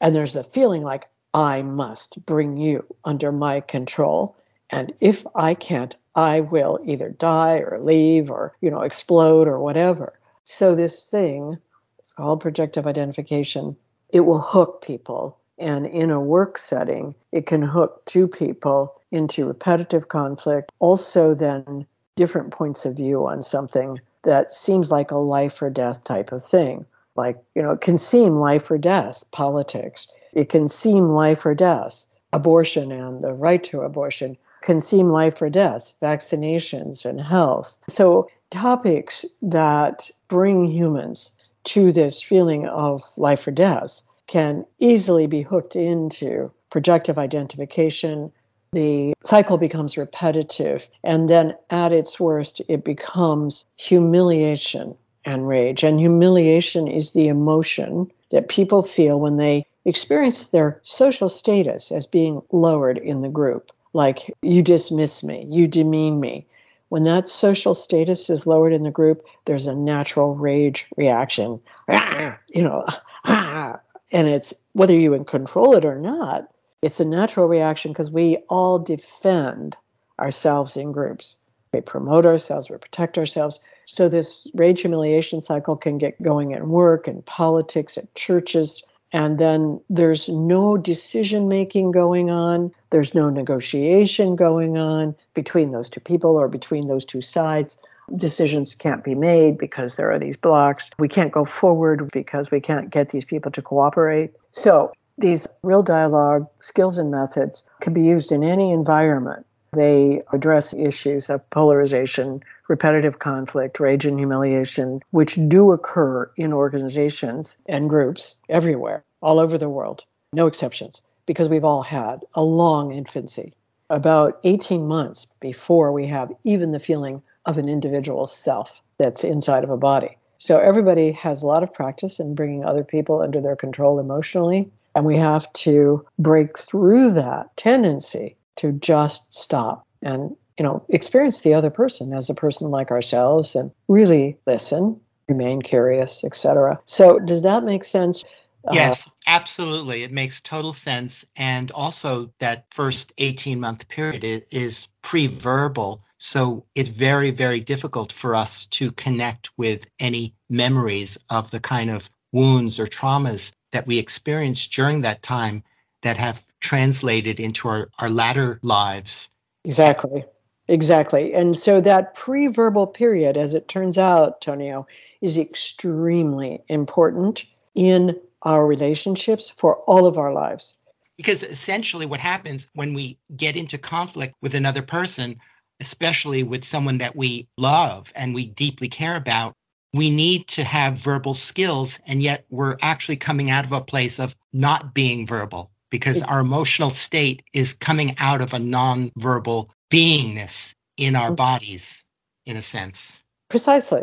And 0.00 0.14
there's 0.14 0.36
a 0.36 0.44
feeling 0.44 0.82
like 0.82 1.08
I 1.32 1.62
must 1.62 2.24
bring 2.26 2.56
you 2.56 2.84
under 3.04 3.30
my 3.30 3.60
control 3.60 4.36
and 4.70 4.92
if 5.00 5.24
I 5.36 5.54
can't, 5.54 5.94
I 6.16 6.40
will 6.40 6.80
either 6.84 7.10
die 7.10 7.58
or 7.58 7.78
leave 7.80 8.30
or, 8.30 8.56
you 8.60 8.70
know, 8.70 8.80
explode 8.80 9.46
or 9.46 9.60
whatever. 9.60 10.18
So 10.44 10.74
this 10.74 11.10
thing, 11.10 11.58
it's 11.98 12.12
called 12.12 12.40
projective 12.40 12.86
identification, 12.86 13.76
it 14.10 14.20
will 14.20 14.40
hook 14.40 14.82
people. 14.82 15.38
And 15.58 15.86
in 15.86 16.10
a 16.10 16.20
work 16.20 16.58
setting, 16.58 17.14
it 17.32 17.46
can 17.46 17.62
hook 17.62 18.04
two 18.06 18.26
people 18.26 19.00
into 19.10 19.46
repetitive 19.46 20.08
conflict. 20.08 20.72
Also, 20.80 21.34
then 21.34 21.86
different 22.16 22.50
points 22.50 22.84
of 22.84 22.96
view 22.96 23.26
on 23.26 23.40
something 23.40 24.00
that 24.22 24.52
seems 24.52 24.90
like 24.90 25.10
a 25.10 25.16
life 25.16 25.62
or 25.62 25.70
death 25.70 26.02
type 26.04 26.32
of 26.32 26.42
thing. 26.42 26.84
Like, 27.16 27.38
you 27.54 27.62
know, 27.62 27.70
it 27.70 27.80
can 27.80 27.98
seem 27.98 28.36
life 28.36 28.70
or 28.70 28.78
death, 28.78 29.24
politics. 29.30 30.08
It 30.32 30.48
can 30.48 30.66
seem 30.68 31.10
life 31.10 31.46
or 31.46 31.54
death, 31.54 32.06
abortion 32.32 32.90
and 32.90 33.22
the 33.22 33.32
right 33.32 33.62
to 33.64 33.82
abortion 33.82 34.36
can 34.62 34.80
seem 34.80 35.10
life 35.10 35.40
or 35.40 35.50
death, 35.50 35.92
vaccinations 36.02 37.04
and 37.04 37.20
health. 37.20 37.78
So, 37.88 38.28
topics 38.54 39.24
that 39.42 40.10
bring 40.28 40.64
humans 40.64 41.38
to 41.64 41.92
this 41.92 42.22
feeling 42.22 42.66
of 42.68 43.02
life 43.16 43.46
or 43.46 43.50
death 43.50 44.02
can 44.26 44.64
easily 44.78 45.26
be 45.26 45.42
hooked 45.42 45.76
into 45.76 46.50
projective 46.70 47.18
identification. 47.18 48.30
The 48.72 49.12
cycle 49.22 49.58
becomes 49.58 49.96
repetitive, 49.96 50.88
and 51.02 51.28
then 51.28 51.54
at 51.70 51.92
its 51.92 52.18
worst, 52.18 52.62
it 52.68 52.84
becomes 52.84 53.66
humiliation 53.76 54.96
and 55.24 55.48
rage. 55.48 55.82
And 55.82 55.98
humiliation 55.98 56.86
is 56.88 57.12
the 57.12 57.28
emotion 57.28 58.10
that 58.30 58.48
people 58.48 58.82
feel 58.82 59.20
when 59.20 59.36
they 59.36 59.66
experience 59.84 60.48
their 60.48 60.80
social 60.82 61.28
status 61.28 61.92
as 61.92 62.06
being 62.06 62.40
lowered 62.52 62.98
in 62.98 63.20
the 63.22 63.28
group 63.28 63.70
like 63.94 64.34
you 64.42 64.62
dismiss 64.62 65.22
me, 65.24 65.46
you 65.48 65.66
demean 65.66 66.20
me. 66.20 66.46
When 66.94 67.02
that 67.02 67.26
social 67.26 67.74
status 67.74 68.30
is 68.30 68.46
lowered 68.46 68.72
in 68.72 68.84
the 68.84 68.90
group, 68.92 69.26
there's 69.46 69.66
a 69.66 69.74
natural 69.74 70.36
rage 70.36 70.86
reaction. 70.96 71.58
Ah, 71.88 72.38
you 72.46 72.62
know, 72.62 72.84
ah, 73.24 73.80
and 74.12 74.28
it's 74.28 74.54
whether 74.74 74.94
you 74.94 75.10
can 75.10 75.24
control 75.24 75.74
it 75.74 75.84
or 75.84 75.98
not, 75.98 76.48
it's 76.82 77.00
a 77.00 77.04
natural 77.04 77.48
reaction 77.48 77.90
because 77.90 78.12
we 78.12 78.36
all 78.48 78.78
defend 78.78 79.76
ourselves 80.20 80.76
in 80.76 80.92
groups. 80.92 81.36
we 81.72 81.80
promote 81.80 82.26
ourselves, 82.26 82.70
we 82.70 82.76
protect 82.76 83.18
ourselves. 83.18 83.58
So 83.86 84.08
this 84.08 84.48
rage 84.54 84.82
humiliation 84.82 85.40
cycle 85.40 85.74
can 85.74 85.98
get 85.98 86.22
going 86.22 86.54
at 86.54 86.68
work 86.68 87.08
and 87.08 87.26
politics, 87.26 87.98
at 87.98 88.14
churches, 88.14 88.84
and 89.14 89.38
then 89.38 89.80
there's 89.88 90.28
no 90.28 90.76
decision 90.76 91.46
making 91.46 91.92
going 91.92 92.30
on. 92.30 92.72
There's 92.90 93.14
no 93.14 93.30
negotiation 93.30 94.34
going 94.34 94.76
on 94.76 95.14
between 95.34 95.70
those 95.70 95.88
two 95.88 96.00
people 96.00 96.32
or 96.32 96.48
between 96.48 96.88
those 96.88 97.04
two 97.04 97.20
sides. 97.20 97.78
Decisions 98.16 98.74
can't 98.74 99.04
be 99.04 99.14
made 99.14 99.56
because 99.56 99.94
there 99.94 100.10
are 100.10 100.18
these 100.18 100.36
blocks. 100.36 100.90
We 100.98 101.06
can't 101.06 101.30
go 101.30 101.44
forward 101.44 102.10
because 102.12 102.50
we 102.50 102.60
can't 102.60 102.90
get 102.90 103.10
these 103.10 103.24
people 103.24 103.52
to 103.52 103.62
cooperate. 103.62 104.32
So, 104.50 104.92
these 105.16 105.46
real 105.62 105.84
dialogue 105.84 106.48
skills 106.58 106.98
and 106.98 107.12
methods 107.12 107.62
can 107.80 107.92
be 107.92 108.02
used 108.02 108.32
in 108.32 108.42
any 108.42 108.72
environment. 108.72 109.46
They 109.74 110.22
address 110.32 110.74
issues 110.74 111.30
of 111.30 111.48
polarization, 111.50 112.42
repetitive 112.68 113.18
conflict, 113.18 113.80
rage 113.80 114.06
and 114.06 114.18
humiliation, 114.18 115.00
which 115.10 115.38
do 115.48 115.72
occur 115.72 116.30
in 116.36 116.52
organizations 116.52 117.58
and 117.66 117.90
groups 117.90 118.36
everywhere, 118.48 119.02
all 119.22 119.38
over 119.38 119.58
the 119.58 119.68
world, 119.68 120.04
no 120.32 120.46
exceptions, 120.46 121.02
because 121.26 121.48
we've 121.48 121.64
all 121.64 121.82
had 121.82 122.24
a 122.34 122.42
long 122.42 122.92
infancy, 122.92 123.52
about 123.90 124.40
18 124.44 124.86
months 124.86 125.26
before 125.40 125.92
we 125.92 126.06
have 126.06 126.32
even 126.44 126.72
the 126.72 126.78
feeling 126.78 127.22
of 127.46 127.58
an 127.58 127.68
individual 127.68 128.26
self 128.26 128.80
that's 128.98 129.24
inside 129.24 129.64
of 129.64 129.70
a 129.70 129.76
body. 129.76 130.16
So 130.38 130.58
everybody 130.58 131.12
has 131.12 131.42
a 131.42 131.46
lot 131.46 131.62
of 131.62 131.72
practice 131.72 132.20
in 132.20 132.34
bringing 132.34 132.64
other 132.64 132.84
people 132.84 133.20
under 133.20 133.40
their 133.40 133.56
control 133.56 133.98
emotionally. 133.98 134.70
And 134.94 135.04
we 135.04 135.16
have 135.16 135.52
to 135.54 136.04
break 136.18 136.58
through 136.58 137.12
that 137.12 137.56
tendency 137.56 138.36
to 138.56 138.72
just 138.72 139.32
stop 139.34 139.86
and 140.02 140.36
you 140.58 140.64
know, 140.64 140.84
experience 140.88 141.40
the 141.40 141.54
other 141.54 141.70
person 141.70 142.12
as 142.12 142.30
a 142.30 142.34
person 142.34 142.70
like 142.70 142.90
ourselves 142.90 143.56
and 143.56 143.70
really 143.88 144.38
listen, 144.46 145.00
remain 145.28 145.62
curious, 145.62 146.22
etc. 146.24 146.80
So, 146.86 147.18
does 147.18 147.42
that 147.42 147.64
make 147.64 147.84
sense? 147.84 148.24
Yes, 148.72 149.06
uh, 149.06 149.10
absolutely. 149.26 150.04
It 150.04 150.12
makes 150.12 150.40
total 150.40 150.72
sense. 150.72 151.24
And 151.36 151.70
also, 151.72 152.32
that 152.38 152.66
first 152.70 153.12
18 153.18 153.60
month 153.60 153.88
period 153.88 154.24
is, 154.24 154.46
is 154.50 154.88
pre 155.02 155.26
verbal. 155.26 156.02
So, 156.18 156.64
it's 156.74 156.88
very, 156.88 157.30
very 157.30 157.60
difficult 157.60 158.12
for 158.12 158.34
us 158.34 158.66
to 158.66 158.92
connect 158.92 159.50
with 159.58 159.86
any 159.98 160.34
memories 160.48 161.18
of 161.30 161.50
the 161.50 161.60
kind 161.60 161.90
of 161.90 162.08
wounds 162.32 162.78
or 162.78 162.86
traumas 162.86 163.52
that 163.72 163.86
we 163.86 163.98
experienced 163.98 164.72
during 164.72 165.00
that 165.02 165.22
time 165.22 165.62
that 166.02 166.16
have 166.16 166.44
translated 166.60 167.40
into 167.40 167.68
our, 167.68 167.88
our 167.98 168.10
latter 168.10 168.60
lives. 168.62 169.30
Exactly. 169.64 170.24
Exactly. 170.68 171.34
And 171.34 171.56
so 171.56 171.80
that 171.80 172.14
pre 172.14 172.46
verbal 172.46 172.86
period, 172.86 173.36
as 173.36 173.54
it 173.54 173.68
turns 173.68 173.98
out, 173.98 174.40
Tonio, 174.40 174.86
is 175.20 175.36
extremely 175.36 176.62
important 176.68 177.44
in 177.74 178.18
our 178.42 178.66
relationships 178.66 179.50
for 179.50 179.76
all 179.86 180.06
of 180.06 180.18
our 180.18 180.32
lives. 180.32 180.76
Because 181.16 181.42
essentially, 181.42 182.06
what 182.06 182.20
happens 182.20 182.68
when 182.74 182.94
we 182.94 183.18
get 183.36 183.56
into 183.56 183.78
conflict 183.78 184.34
with 184.42 184.54
another 184.54 184.82
person, 184.82 185.38
especially 185.80 186.42
with 186.42 186.64
someone 186.64 186.98
that 186.98 187.14
we 187.14 187.46
love 187.58 188.12
and 188.16 188.34
we 188.34 188.46
deeply 188.46 188.88
care 188.88 189.16
about, 189.16 189.54
we 189.92 190.10
need 190.10 190.48
to 190.48 190.64
have 190.64 190.98
verbal 190.98 191.34
skills. 191.34 192.00
And 192.06 192.22
yet, 192.22 192.46
we're 192.48 192.76
actually 192.80 193.16
coming 193.16 193.50
out 193.50 193.64
of 193.64 193.72
a 193.72 193.80
place 193.80 194.18
of 194.18 194.34
not 194.52 194.94
being 194.94 195.26
verbal 195.26 195.70
because 195.90 196.22
it's, 196.22 196.30
our 196.30 196.40
emotional 196.40 196.90
state 196.90 197.42
is 197.52 197.74
coming 197.74 198.16
out 198.18 198.40
of 198.40 198.52
a 198.54 198.58
non-verbal 198.58 199.70
beingness 199.94 200.74
in 200.96 201.16
our 201.16 201.30
mm. 201.30 201.36
bodies, 201.36 202.04
in 202.46 202.56
a 202.56 202.62
sense. 202.62 203.22
Precisely. 203.48 204.02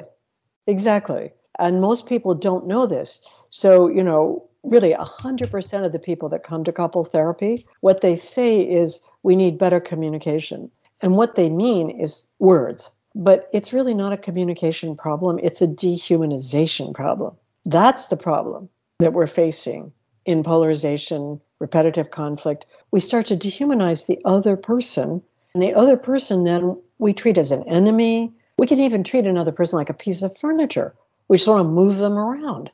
Exactly. 0.68 1.32
And 1.60 1.82
most 1.82 2.06
people 2.06 2.34
don't 2.34 2.68
know 2.68 2.86
this. 2.86 3.22
So, 3.50 3.88
you 3.88 4.04
know, 4.04 4.48
really 4.64 4.94
100% 4.94 5.86
of 5.86 5.92
the 5.92 6.00
people 6.00 6.30
that 6.30 6.44
come 6.44 6.64
to 6.64 6.72
couple 6.72 7.04
therapy, 7.04 7.66
what 7.82 8.02
they 8.02 8.16
say 8.16 8.62
is 8.62 9.02
we 9.24 9.36
need 9.36 9.58
better 9.58 9.80
communication. 9.80 10.70
And 11.02 11.18
what 11.18 11.36
they 11.36 11.50
mean 11.50 11.90
is 11.90 12.28
words. 12.40 12.92
But 13.14 13.50
it's 13.52 13.74
really 13.74 13.94
not 13.94 14.14
a 14.14 14.18
communication 14.18 14.96
problem, 14.96 15.40
it's 15.44 15.62
a 15.62 15.68
dehumanization 15.68 16.94
problem. 16.94 17.36
That's 17.66 18.08
the 18.08 18.18
problem 18.18 18.70
that 19.00 19.14
we're 19.14 19.28
facing 19.28 19.92
in 20.26 20.44
polarization, 20.44 21.42
repetitive 21.60 22.12
conflict. 22.12 22.66
We 22.92 23.00
start 23.00 23.26
to 23.28 23.36
dehumanize 23.36 24.08
the 24.08 24.20
other 24.24 24.56
person 24.56 25.22
and 25.54 25.62
the 25.62 25.74
other 25.74 25.98
person 25.98 26.44
then 26.44 26.78
we 27.00 27.14
treat 27.14 27.38
as 27.38 27.52
an 27.52 27.68
enemy. 27.68 28.32
We 28.58 28.68
can 28.68 28.80
even 28.80 29.04
treat 29.04 29.26
another 29.26 29.52
person 29.52 29.78
like 29.78 29.90
a 29.90 29.94
piece 29.94 30.22
of 30.22 30.38
furniture. 30.38 30.94
We 31.28 31.38
just 31.38 31.48
want 31.48 31.62
to 31.62 31.70
move 31.70 31.98
them 31.98 32.18
around. 32.18 32.70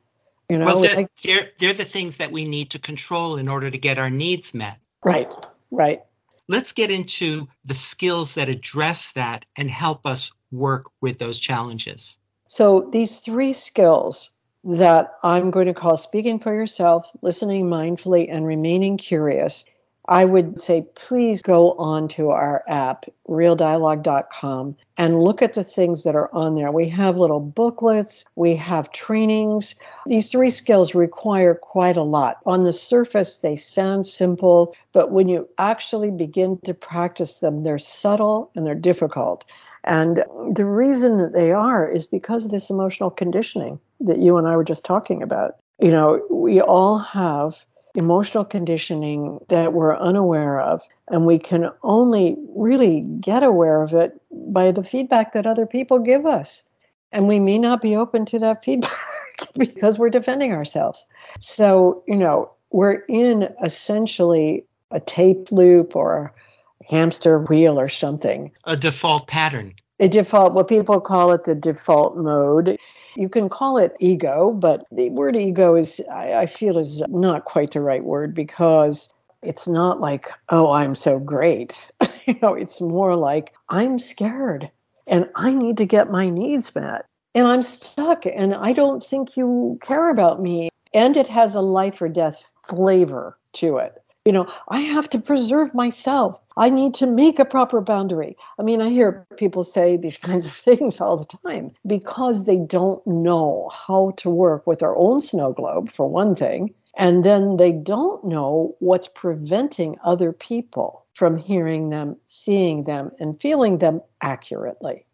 You 0.50 0.58
know, 0.58 0.66
well, 0.66 0.80
they're, 0.80 0.96
like, 0.96 1.14
they're, 1.24 1.50
they're 1.60 1.74
the 1.74 1.84
things 1.84 2.18
that 2.18 2.32
we 2.32 2.46
need 2.46 2.70
to 2.72 2.80
control 2.80 3.38
in 3.38 3.50
order 3.50 3.70
to 3.70 3.78
get 3.78 3.98
our 3.98 4.10
needs 4.10 4.54
met. 4.54 4.80
Right, 5.04 5.30
right. 5.72 6.02
Let's 6.48 6.72
get 6.72 6.90
into 6.90 7.48
the 7.66 7.74
skills 7.74 8.36
that 8.36 8.48
address 8.48 9.12
that 9.14 9.46
and 9.58 9.70
help 9.70 10.06
us 10.06 10.32
work 10.52 10.86
with 11.02 11.20
those 11.20 11.40
challenges. 11.40 12.18
So, 12.48 12.88
these 12.94 13.20
three 13.20 13.52
skills 13.52 14.30
that 14.64 15.18
I'm 15.24 15.52
going 15.52 15.66
to 15.66 15.74
call 15.74 15.98
speaking 15.98 16.40
for 16.40 16.54
yourself, 16.54 17.12
listening 17.22 17.66
mindfully, 17.66 18.28
and 18.30 18.46
remaining 18.46 18.98
curious 18.98 19.66
I 20.08 20.24
would 20.26 20.62
say 20.62 20.88
please 20.96 21.42
go 21.42 21.74
on 21.74 22.08
to 22.10 22.30
our 22.30 22.64
app, 22.68 23.06
realdialogue.com, 23.28 24.76
and 24.98 25.22
look 25.22 25.42
at 25.42 25.54
the 25.54 25.64
things 25.64 26.04
that 26.04 26.16
are 26.16 26.34
on 26.34 26.54
there. 26.54 26.72
We 26.72 26.88
have 26.90 27.18
little 27.18 27.40
booklets, 27.42 28.24
we 28.36 28.56
have 28.56 28.92
trainings. 28.92 29.76
These 30.06 30.32
three 30.32 30.50
skills 30.50 30.96
require 30.96 31.56
quite 31.56 31.98
a 31.98 32.04
lot. 32.04 32.38
On 32.46 32.64
the 32.64 32.72
surface, 32.72 33.40
they 33.40 33.56
sound 33.56 34.08
simple, 34.08 34.76
but 34.94 35.12
when 35.12 35.28
you 35.28 35.48
actually 35.58 36.12
begin 36.12 36.60
to 36.64 36.74
practice 36.74 37.40
them, 37.40 37.64
they're 37.64 37.78
subtle 37.78 38.50
and 38.56 38.66
they're 38.66 38.76
difficult. 38.76 39.46
And 39.84 40.24
the 40.54 40.66
reason 40.66 41.18
that 41.18 41.34
they 41.34 41.52
are 41.52 41.90
is 41.90 42.08
because 42.08 42.46
of 42.46 42.52
this 42.52 42.70
emotional 42.70 43.10
conditioning 43.10 43.80
that 44.02 44.20
you 44.20 44.38
and 44.38 44.48
I 44.48 44.56
were 44.56 44.64
just 44.64 44.86
talking 44.86 45.22
about. 45.22 45.56
You 45.80 45.92
know, 45.92 46.22
we 46.30 46.60
all 46.62 46.98
have 46.98 47.66
emotional 47.98 48.46
conditioning 48.46 49.40
that 49.50 49.74
we're 49.74 49.98
unaware 49.98 50.62
of. 50.62 50.88
And 51.10 51.26
we 51.26 51.40
can 51.40 51.72
only 51.82 52.38
really 52.56 53.02
get 53.20 53.42
aware 53.42 53.82
of 53.82 53.94
it 53.94 54.22
by 54.32 54.72
the 54.72 54.84
feedback 54.84 55.34
that 55.34 55.48
other 55.48 55.66
people 55.66 55.98
give 56.00 56.26
us. 56.26 56.64
And 57.12 57.28
we 57.28 57.40
may 57.40 57.58
not 57.58 57.82
be 57.82 57.96
open 57.96 58.24
to 58.26 58.40
that 58.40 58.64
feedback 58.64 58.92
because 59.58 59.98
we're 59.98 60.12
defending 60.12 60.52
ourselves. 60.52 61.06
So, 61.40 62.04
you 62.08 62.16
know, 62.16 62.52
we're 62.72 63.04
in 63.10 63.50
essentially 63.64 64.64
a 64.92 65.00
tape 65.00 65.52
loop 65.52 65.96
or 65.96 66.32
a 66.82 66.94
hamster 66.94 67.40
wheel 67.40 67.80
or 67.80 67.90
something. 67.90 68.52
A 68.66 68.78
default 68.78 69.28
pattern. 69.28 69.74
A 70.00 70.08
default, 70.08 70.54
what 70.54 70.68
people 70.68 71.02
call 71.02 71.32
it 71.32 71.46
the 71.46 71.56
default 71.56 72.16
mode. 72.18 72.78
You 73.18 73.30
can 73.30 73.50
call 73.50 73.78
it 73.78 73.96
ego, 74.00 74.52
but 74.52 74.86
the 74.92 75.10
word 75.10 75.36
ego 75.36 75.74
is, 75.74 76.00
I, 76.12 76.34
I 76.34 76.46
feel, 76.46 76.78
is 76.78 77.02
not 77.08 77.46
quite 77.46 77.72
the 77.72 77.82
right 77.82 78.04
word 78.04 78.36
because 78.36 79.12
it's 79.42 79.68
not 79.68 80.00
like, 80.00 80.32
oh, 80.50 80.70
I'm 80.70 80.94
so 80.94 81.20
great. 81.20 81.90
you 82.28 82.38
know, 82.44 82.54
it's 82.54 82.80
more 82.80 83.16
like, 83.16 83.56
I'm 83.70 83.98
scared 83.98 84.70
and 85.08 85.28
I 85.34 85.52
need 85.52 85.78
to 85.78 85.86
get 85.86 86.12
my 86.12 86.30
needs 86.30 86.76
met. 86.76 87.06
And 87.34 87.48
I'm 87.48 87.64
stuck 87.64 88.28
and 88.28 88.54
I 88.54 88.72
don't 88.72 89.04
think 89.04 89.36
you 89.36 89.80
care 89.82 90.10
about 90.10 90.40
me. 90.40 90.70
And 90.94 91.18
it 91.18 91.28
has 91.28 91.56
a 91.56 91.62
life 91.62 92.00
or 92.02 92.10
death 92.10 92.52
flavor 92.64 93.36
to 93.54 93.78
it. 93.78 94.00
You 94.28 94.34
know, 94.34 94.46
I 94.68 94.82
have 94.82 95.10
to 95.12 95.20
preserve 95.20 95.74
myself. 95.74 96.42
I 96.58 96.70
need 96.70 96.94
to 96.96 97.08
make 97.08 97.40
a 97.40 97.46
proper 97.46 97.80
boundary. 97.80 98.36
I 98.60 98.62
mean, 98.62 98.82
I 98.82 98.90
hear 98.90 99.26
people 99.38 99.64
say 99.64 99.96
these 99.96 100.18
kinds 100.28 100.46
of 100.46 100.52
things 100.52 101.00
all 101.00 101.16
the 101.16 101.38
time 101.48 101.72
because 101.88 102.44
they 102.44 102.58
don't 102.58 103.08
know 103.08 103.72
how 103.72 104.12
to 104.18 104.30
work 104.30 104.68
with 104.68 104.80
their 104.80 104.98
own 104.98 105.22
snow 105.22 105.54
globe, 105.54 105.90
for 105.90 106.10
one 106.10 106.36
thing. 106.36 106.74
And 106.98 107.24
then 107.24 107.56
they 107.56 107.72
don't 107.72 108.22
know 108.26 108.76
what's 108.80 109.08
preventing 109.08 109.96
other 110.04 110.34
people 110.34 111.06
from 111.14 111.38
hearing 111.38 111.90
them, 111.90 112.18
seeing 112.26 112.84
them, 112.84 113.12
and 113.22 113.40
feeling 113.40 113.78
them 113.78 114.02
accurately. 114.20 115.06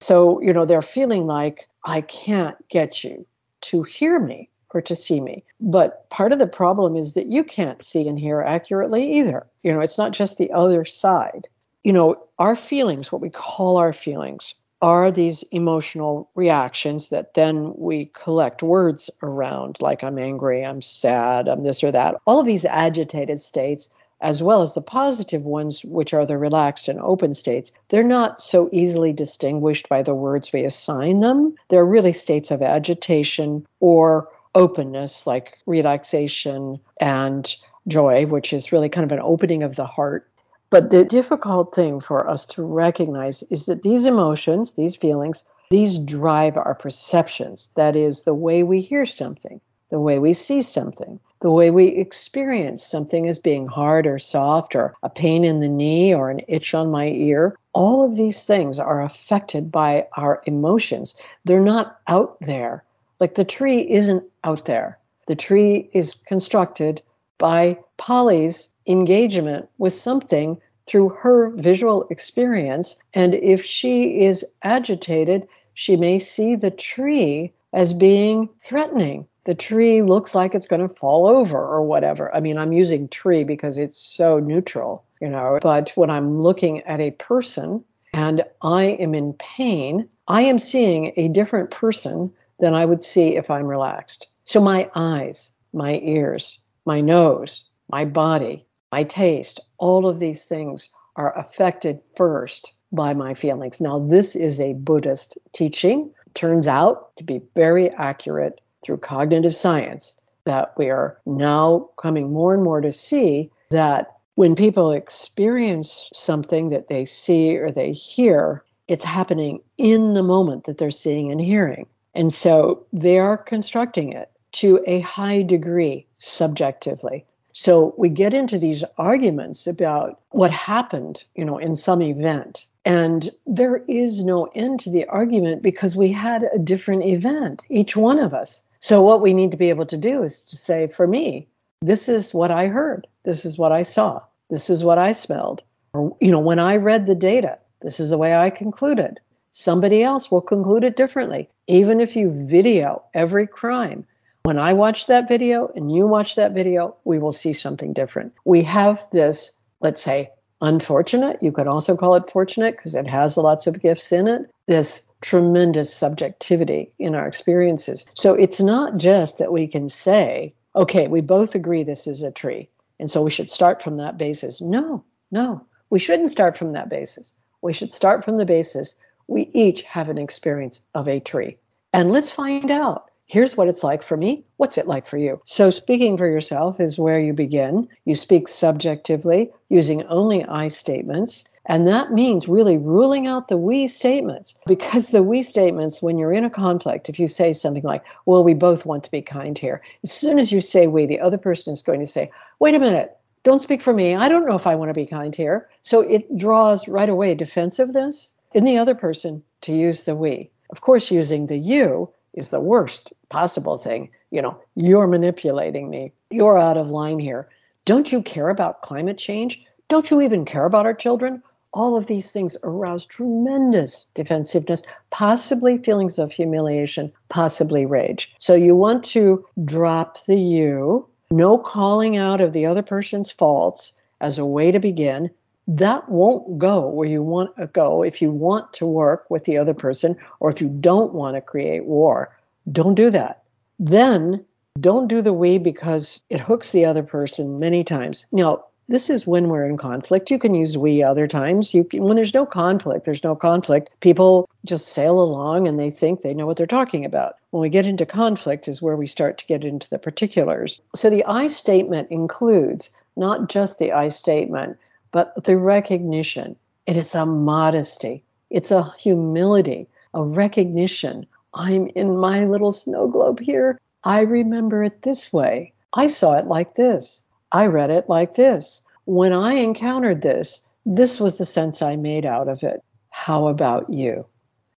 So, 0.00 0.40
you 0.40 0.54
know, 0.54 0.64
they're 0.64 0.80
feeling 0.80 1.26
like, 1.26 1.68
I 1.84 2.00
can't 2.00 2.56
get 2.70 3.04
you 3.04 3.26
to 3.68 3.82
hear 3.82 4.18
me 4.18 4.48
or 4.74 4.80
to 4.82 4.94
see 4.94 5.20
me. 5.20 5.44
But 5.60 6.08
part 6.10 6.32
of 6.32 6.38
the 6.38 6.46
problem 6.46 6.96
is 6.96 7.12
that 7.12 7.26
you 7.26 7.44
can't 7.44 7.82
see 7.82 8.08
and 8.08 8.18
hear 8.18 8.40
accurately 8.40 9.12
either. 9.12 9.46
You 9.62 9.72
know, 9.72 9.80
it's 9.80 9.98
not 9.98 10.12
just 10.12 10.38
the 10.38 10.50
other 10.52 10.84
side. 10.84 11.46
You 11.84 11.92
know, 11.92 12.22
our 12.38 12.56
feelings, 12.56 13.10
what 13.10 13.20
we 13.20 13.30
call 13.30 13.76
our 13.76 13.92
feelings, 13.92 14.54
are 14.82 15.12
these 15.12 15.44
emotional 15.52 16.28
reactions 16.34 17.08
that 17.10 17.34
then 17.34 17.72
we 17.76 18.06
collect 18.14 18.62
words 18.62 19.08
around, 19.22 19.78
like 19.80 20.02
I'm 20.02 20.18
angry, 20.18 20.64
I'm 20.64 20.80
sad, 20.80 21.48
I'm 21.48 21.60
this 21.60 21.84
or 21.84 21.92
that. 21.92 22.16
All 22.26 22.40
of 22.40 22.46
these 22.46 22.64
agitated 22.64 23.40
states 23.40 23.88
as 24.22 24.42
well 24.42 24.62
as 24.62 24.74
the 24.74 24.80
positive 24.80 25.44
ones, 25.44 25.84
which 25.84 26.14
are 26.14 26.24
the 26.24 26.38
relaxed 26.38 26.88
and 26.88 27.00
open 27.00 27.34
states, 27.34 27.72
they're 27.88 28.04
not 28.04 28.40
so 28.40 28.68
easily 28.72 29.12
distinguished 29.12 29.88
by 29.88 30.00
the 30.00 30.14
words 30.14 30.52
we 30.52 30.62
assign 30.62 31.20
them. 31.20 31.54
They're 31.68 31.84
really 31.84 32.12
states 32.12 32.50
of 32.50 32.62
agitation 32.62 33.66
or 33.80 34.28
openness, 34.54 35.26
like 35.26 35.58
relaxation 35.66 36.78
and 37.00 37.56
joy, 37.88 38.26
which 38.26 38.52
is 38.52 38.72
really 38.72 38.88
kind 38.88 39.04
of 39.04 39.12
an 39.12 39.24
opening 39.24 39.62
of 39.62 39.76
the 39.76 39.86
heart. 39.86 40.28
But 40.70 40.90
the 40.90 41.04
difficult 41.04 41.74
thing 41.74 42.00
for 42.00 42.28
us 42.28 42.46
to 42.46 42.62
recognize 42.62 43.42
is 43.44 43.66
that 43.66 43.82
these 43.82 44.06
emotions, 44.06 44.72
these 44.72 44.96
feelings, 44.96 45.44
these 45.70 45.98
drive 45.98 46.56
our 46.56 46.74
perceptions. 46.74 47.70
That 47.76 47.96
is, 47.96 48.22
the 48.22 48.34
way 48.34 48.62
we 48.62 48.80
hear 48.80 49.04
something, 49.04 49.60
the 49.90 50.00
way 50.00 50.18
we 50.18 50.32
see 50.32 50.62
something, 50.62 51.20
the 51.40 51.50
way 51.50 51.70
we 51.70 51.88
experience 51.88 52.82
something 52.82 53.28
as 53.28 53.38
being 53.38 53.66
hard 53.66 54.06
or 54.06 54.18
soft, 54.18 54.74
or 54.74 54.94
a 55.02 55.10
pain 55.10 55.44
in 55.44 55.60
the 55.60 55.68
knee, 55.68 56.14
or 56.14 56.30
an 56.30 56.40
itch 56.48 56.72
on 56.72 56.90
my 56.90 57.08
ear. 57.08 57.56
All 57.74 58.04
of 58.04 58.16
these 58.16 58.46
things 58.46 58.78
are 58.78 59.02
affected 59.02 59.70
by 59.70 60.06
our 60.16 60.42
emotions. 60.46 61.20
They're 61.44 61.60
not 61.60 62.00
out 62.06 62.38
there. 62.40 62.84
Like 63.22 63.34
the 63.34 63.44
tree 63.44 63.88
isn't 63.88 64.24
out 64.42 64.64
there. 64.64 64.98
The 65.28 65.36
tree 65.36 65.88
is 65.92 66.12
constructed 66.12 67.00
by 67.38 67.78
Polly's 67.96 68.74
engagement 68.88 69.68
with 69.78 69.92
something 69.92 70.60
through 70.88 71.10
her 71.10 71.52
visual 71.54 72.04
experience. 72.10 72.98
And 73.14 73.36
if 73.36 73.64
she 73.64 74.24
is 74.24 74.44
agitated, 74.64 75.46
she 75.74 75.94
may 75.94 76.18
see 76.18 76.56
the 76.56 76.72
tree 76.72 77.52
as 77.72 77.94
being 77.94 78.48
threatening. 78.58 79.28
The 79.44 79.54
tree 79.54 80.02
looks 80.02 80.34
like 80.34 80.52
it's 80.52 80.66
going 80.66 80.88
to 80.88 80.92
fall 80.92 81.28
over 81.28 81.58
or 81.58 81.84
whatever. 81.84 82.34
I 82.34 82.40
mean, 82.40 82.58
I'm 82.58 82.72
using 82.72 83.06
tree 83.06 83.44
because 83.44 83.78
it's 83.78 83.98
so 83.98 84.40
neutral, 84.40 85.04
you 85.20 85.28
know, 85.28 85.60
but 85.62 85.90
when 85.94 86.10
I'm 86.10 86.42
looking 86.42 86.80
at 86.80 87.00
a 87.00 87.12
person 87.12 87.84
and 88.14 88.42
I 88.62 88.96
am 88.98 89.14
in 89.14 89.34
pain, 89.34 90.08
I 90.26 90.42
am 90.42 90.58
seeing 90.58 91.12
a 91.16 91.28
different 91.28 91.70
person 91.70 92.32
than 92.62 92.74
I 92.74 92.84
would 92.84 93.02
see 93.02 93.36
if 93.36 93.50
I'm 93.50 93.66
relaxed. 93.66 94.28
So 94.44 94.60
my 94.60 94.88
eyes, 94.94 95.50
my 95.72 95.98
ears, 95.98 96.64
my 96.86 97.00
nose, 97.00 97.68
my 97.90 98.04
body, 98.04 98.64
my 98.92 99.02
taste, 99.02 99.58
all 99.78 100.06
of 100.06 100.20
these 100.20 100.46
things 100.46 100.88
are 101.16 101.36
affected 101.36 101.98
first 102.16 102.72
by 102.92 103.14
my 103.14 103.34
feelings. 103.34 103.80
Now, 103.80 103.98
this 103.98 104.36
is 104.36 104.60
a 104.60 104.74
Buddhist 104.74 105.36
teaching, 105.52 106.08
turns 106.34 106.68
out 106.68 107.14
to 107.16 107.24
be 107.24 107.42
very 107.56 107.90
accurate 107.90 108.60
through 108.84 108.98
cognitive 108.98 109.56
science, 109.56 110.20
that 110.44 110.72
we 110.78 110.88
are 110.88 111.18
now 111.26 111.88
coming 112.00 112.32
more 112.32 112.54
and 112.54 112.62
more 112.62 112.80
to 112.80 112.92
see 112.92 113.50
that 113.70 114.14
when 114.36 114.54
people 114.54 114.92
experience 114.92 116.08
something 116.12 116.70
that 116.70 116.86
they 116.86 117.04
see 117.04 117.56
or 117.56 117.72
they 117.72 117.92
hear, 117.92 118.64
it's 118.86 119.04
happening 119.04 119.60
in 119.78 120.14
the 120.14 120.22
moment 120.22 120.64
that 120.64 120.78
they're 120.78 120.92
seeing 120.92 121.32
and 121.32 121.40
hearing. 121.40 121.86
And 122.14 122.32
so 122.32 122.84
they 122.92 123.18
are 123.18 123.36
constructing 123.36 124.12
it 124.12 124.30
to 124.52 124.82
a 124.86 125.00
high 125.00 125.42
degree 125.42 126.06
subjectively. 126.18 127.24
So 127.52 127.94
we 127.96 128.08
get 128.08 128.34
into 128.34 128.58
these 128.58 128.84
arguments 128.98 129.66
about 129.66 130.20
what 130.30 130.50
happened, 130.50 131.24
you 131.34 131.44
know, 131.44 131.58
in 131.58 131.74
some 131.74 132.02
event. 132.02 132.66
And 132.84 133.30
there 133.46 133.82
is 133.88 134.24
no 134.24 134.46
end 134.54 134.80
to 134.80 134.90
the 134.90 135.06
argument 135.06 135.62
because 135.62 135.94
we 135.94 136.10
had 136.10 136.48
a 136.52 136.58
different 136.58 137.04
event, 137.04 137.64
each 137.70 137.96
one 137.96 138.18
of 138.18 138.34
us. 138.34 138.64
So 138.80 139.00
what 139.02 139.20
we 139.20 139.32
need 139.32 139.50
to 139.52 139.56
be 139.56 139.68
able 139.68 139.86
to 139.86 139.96
do 139.96 140.22
is 140.22 140.42
to 140.42 140.56
say, 140.56 140.88
for 140.88 141.06
me, 141.06 141.46
this 141.80 142.08
is 142.08 142.34
what 142.34 142.50
I 142.50 142.66
heard. 142.66 143.06
This 143.22 143.44
is 143.44 143.58
what 143.58 143.72
I 143.72 143.82
saw. 143.82 144.20
This 144.50 144.68
is 144.68 144.82
what 144.82 144.98
I 144.98 145.12
smelled. 145.12 145.62
Or, 145.92 146.16
you 146.20 146.30
know, 146.30 146.40
when 146.40 146.58
I 146.58 146.76
read 146.76 147.06
the 147.06 147.14
data, 147.14 147.58
this 147.82 148.00
is 148.00 148.10
the 148.10 148.18
way 148.18 148.34
I 148.34 148.50
concluded. 148.50 149.20
Somebody 149.54 150.02
else 150.02 150.30
will 150.30 150.40
conclude 150.40 150.82
it 150.82 150.96
differently. 150.96 151.46
Even 151.66 152.00
if 152.00 152.16
you 152.16 152.30
video 152.30 153.02
every 153.12 153.46
crime, 153.46 154.06
when 154.44 154.58
I 154.58 154.72
watch 154.72 155.06
that 155.06 155.28
video 155.28 155.70
and 155.76 155.92
you 155.92 156.06
watch 156.06 156.36
that 156.36 156.52
video, 156.52 156.96
we 157.04 157.18
will 157.18 157.32
see 157.32 157.52
something 157.52 157.92
different. 157.92 158.32
We 158.46 158.62
have 158.62 159.06
this, 159.12 159.62
let's 159.80 160.00
say, 160.00 160.30
unfortunate, 160.62 161.42
you 161.42 161.52
could 161.52 161.66
also 161.66 161.98
call 161.98 162.14
it 162.14 162.30
fortunate 162.30 162.76
because 162.76 162.94
it 162.94 163.06
has 163.06 163.36
lots 163.36 163.66
of 163.66 163.82
gifts 163.82 164.10
in 164.10 164.26
it, 164.26 164.50
this 164.68 165.06
tremendous 165.20 165.94
subjectivity 165.94 166.90
in 166.98 167.14
our 167.14 167.28
experiences. 167.28 168.06
So 168.14 168.32
it's 168.32 168.58
not 168.58 168.96
just 168.96 169.36
that 169.36 169.52
we 169.52 169.66
can 169.66 169.90
say, 169.90 170.54
okay, 170.76 171.08
we 171.08 171.20
both 171.20 171.54
agree 171.54 171.82
this 171.82 172.06
is 172.06 172.22
a 172.22 172.32
tree. 172.32 172.70
And 172.98 173.10
so 173.10 173.22
we 173.22 173.30
should 173.30 173.50
start 173.50 173.82
from 173.82 173.96
that 173.96 174.16
basis. 174.16 174.62
No, 174.62 175.04
no, 175.30 175.62
we 175.90 175.98
shouldn't 175.98 176.30
start 176.30 176.56
from 176.56 176.70
that 176.70 176.88
basis. 176.88 177.34
We 177.60 177.74
should 177.74 177.92
start 177.92 178.24
from 178.24 178.38
the 178.38 178.46
basis 178.46 178.98
we 179.28 179.50
each 179.52 179.82
have 179.82 180.08
an 180.08 180.18
experience 180.18 180.88
of 180.94 181.08
a 181.08 181.20
tree. 181.20 181.56
And 181.92 182.10
let's 182.10 182.30
find 182.30 182.70
out 182.70 183.10
here's 183.26 183.56
what 183.56 183.68
it's 183.68 183.82
like 183.82 184.02
for 184.02 184.16
me. 184.16 184.44
What's 184.58 184.76
it 184.76 184.86
like 184.86 185.06
for 185.06 185.16
you? 185.16 185.40
So, 185.44 185.70
speaking 185.70 186.16
for 186.16 186.26
yourself 186.26 186.80
is 186.80 186.98
where 186.98 187.18
you 187.18 187.32
begin. 187.32 187.88
You 188.04 188.14
speak 188.14 188.48
subjectively 188.48 189.50
using 189.68 190.02
only 190.04 190.44
I 190.44 190.68
statements. 190.68 191.44
And 191.66 191.86
that 191.86 192.12
means 192.12 192.48
really 192.48 192.76
ruling 192.76 193.26
out 193.26 193.48
the 193.48 193.56
we 193.56 193.86
statements 193.86 194.56
because 194.66 195.10
the 195.10 195.22
we 195.22 195.42
statements, 195.42 196.02
when 196.02 196.18
you're 196.18 196.32
in 196.32 196.44
a 196.44 196.50
conflict, 196.50 197.08
if 197.08 197.20
you 197.20 197.28
say 197.28 197.52
something 197.52 197.84
like, 197.84 198.02
well, 198.26 198.42
we 198.42 198.52
both 198.52 198.84
want 198.84 199.04
to 199.04 199.10
be 199.10 199.22
kind 199.22 199.56
here, 199.56 199.80
as 200.02 200.10
soon 200.10 200.38
as 200.38 200.50
you 200.50 200.60
say 200.60 200.88
we, 200.88 201.06
the 201.06 201.20
other 201.20 201.38
person 201.38 201.72
is 201.72 201.82
going 201.82 202.00
to 202.00 202.06
say, 202.06 202.30
wait 202.58 202.74
a 202.74 202.80
minute, 202.80 203.16
don't 203.44 203.60
speak 203.60 203.80
for 203.80 203.92
me. 203.92 204.14
I 204.14 204.28
don't 204.28 204.46
know 204.46 204.56
if 204.56 204.66
I 204.66 204.74
want 204.74 204.88
to 204.90 204.94
be 204.94 205.06
kind 205.06 205.34
here. 205.34 205.68
So 205.82 206.00
it 206.00 206.36
draws 206.36 206.88
right 206.88 207.08
away 207.08 207.34
defensiveness 207.34 208.32
in 208.54 208.64
the 208.64 208.78
other 208.78 208.94
person 208.94 209.42
to 209.62 209.72
use 209.72 210.04
the 210.04 210.14
we. 210.14 210.50
Of 210.70 210.80
course, 210.80 211.10
using 211.10 211.46
the 211.46 211.58
you 211.58 212.08
is 212.34 212.50
the 212.50 212.60
worst 212.60 213.12
possible 213.28 213.78
thing. 213.78 214.10
You 214.30 214.42
know, 214.42 214.58
you're 214.74 215.06
manipulating 215.06 215.90
me. 215.90 216.12
You're 216.30 216.58
out 216.58 216.76
of 216.76 216.90
line 216.90 217.18
here. 217.18 217.48
Don't 217.84 218.12
you 218.12 218.22
care 218.22 218.48
about 218.48 218.82
climate 218.82 219.18
change? 219.18 219.62
Don't 219.88 220.10
you 220.10 220.20
even 220.20 220.44
care 220.44 220.64
about 220.64 220.86
our 220.86 220.94
children? 220.94 221.42
All 221.74 221.96
of 221.96 222.06
these 222.06 222.32
things 222.32 222.56
arouse 222.64 223.06
tremendous 223.06 224.06
defensiveness, 224.14 224.82
possibly 225.10 225.78
feelings 225.78 226.18
of 226.18 226.30
humiliation, 226.30 227.12
possibly 227.28 227.86
rage. 227.86 228.32
So 228.38 228.54
you 228.54 228.76
want 228.76 229.04
to 229.04 229.44
drop 229.64 230.24
the 230.24 230.38
you, 230.38 231.06
no 231.30 231.58
calling 231.58 232.16
out 232.16 232.40
of 232.40 232.52
the 232.52 232.66
other 232.66 232.82
person's 232.82 233.30
faults 233.30 233.94
as 234.20 234.38
a 234.38 234.46
way 234.46 234.70
to 234.70 234.78
begin. 234.78 235.30
That 235.68 236.08
won't 236.08 236.58
go 236.58 236.88
where 236.88 237.08
you 237.08 237.22
want 237.22 237.56
to 237.56 237.66
go 237.68 238.02
if 238.02 238.20
you 238.20 238.30
want 238.30 238.72
to 238.74 238.86
work 238.86 239.30
with 239.30 239.44
the 239.44 239.58
other 239.58 239.74
person 239.74 240.16
or 240.40 240.50
if 240.50 240.60
you 240.60 240.68
don't 240.68 241.12
want 241.12 241.36
to 241.36 241.40
create 241.40 241.84
war. 241.84 242.36
Don't 242.70 242.94
do 242.94 243.10
that. 243.10 243.42
Then 243.78 244.44
don't 244.80 245.08
do 245.08 245.22
the 245.22 245.32
we 245.32 245.58
because 245.58 246.22
it 246.30 246.40
hooks 246.40 246.72
the 246.72 246.84
other 246.84 247.02
person 247.02 247.58
many 247.58 247.84
times. 247.84 248.26
Now, 248.32 248.64
this 248.88 249.08
is 249.08 249.26
when 249.26 249.48
we're 249.48 249.66
in 249.66 249.76
conflict. 249.76 250.30
You 250.30 250.38
can 250.38 250.54
use 250.54 250.76
we 250.76 251.02
other 251.02 251.26
times. 251.26 251.72
You 251.72 251.84
can, 251.84 252.02
when 252.02 252.16
there's 252.16 252.34
no 252.34 252.44
conflict, 252.44 253.04
there's 253.04 253.24
no 253.24 253.36
conflict. 253.36 253.90
People 254.00 254.48
just 254.64 254.88
sail 254.88 255.20
along 255.20 255.68
and 255.68 255.78
they 255.78 255.90
think 255.90 256.20
they 256.20 256.34
know 256.34 256.46
what 256.46 256.56
they're 256.56 256.66
talking 256.66 257.04
about. 257.04 257.36
When 257.50 257.60
we 257.60 257.68
get 257.68 257.86
into 257.86 258.04
conflict 258.04 258.68
is 258.68 258.82
where 258.82 258.96
we 258.96 259.06
start 259.06 259.38
to 259.38 259.46
get 259.46 259.64
into 259.64 259.88
the 259.88 259.98
particulars. 259.98 260.80
So 260.94 261.08
the 261.08 261.24
I 261.24 261.46
statement 261.46 262.10
includes 262.10 262.90
not 263.16 263.48
just 263.48 263.78
the 263.78 263.92
I 263.92 264.08
statement, 264.08 264.76
but 265.12 265.44
the 265.44 265.56
recognition. 265.56 266.56
It 266.86 266.96
is 266.96 267.14
a 267.14 267.24
modesty. 267.24 268.24
It's 268.50 268.70
a 268.70 268.92
humility, 268.98 269.86
a 270.14 270.22
recognition 270.22 271.26
I'm 271.54 271.88
in 271.94 272.16
my 272.16 272.44
little 272.46 272.72
snow 272.72 273.08
globe 273.08 273.40
here. 273.40 273.78
I 274.04 274.20
remember 274.20 274.82
it 274.82 275.02
this 275.02 275.32
way. 275.32 275.72
I 275.92 276.06
saw 276.06 276.38
it 276.38 276.46
like 276.46 276.74
this. 276.74 277.22
I 277.52 277.66
read 277.66 277.90
it 277.90 278.08
like 278.08 278.34
this. 278.34 278.80
When 279.04 279.32
I 279.32 279.54
encountered 279.54 280.22
this, 280.22 280.66
this 280.86 281.20
was 281.20 281.36
the 281.36 281.44
sense 281.44 281.82
I 281.82 281.96
made 281.96 282.24
out 282.24 282.48
of 282.48 282.62
it. 282.62 282.82
How 283.10 283.48
about 283.48 283.90
you? 283.90 284.24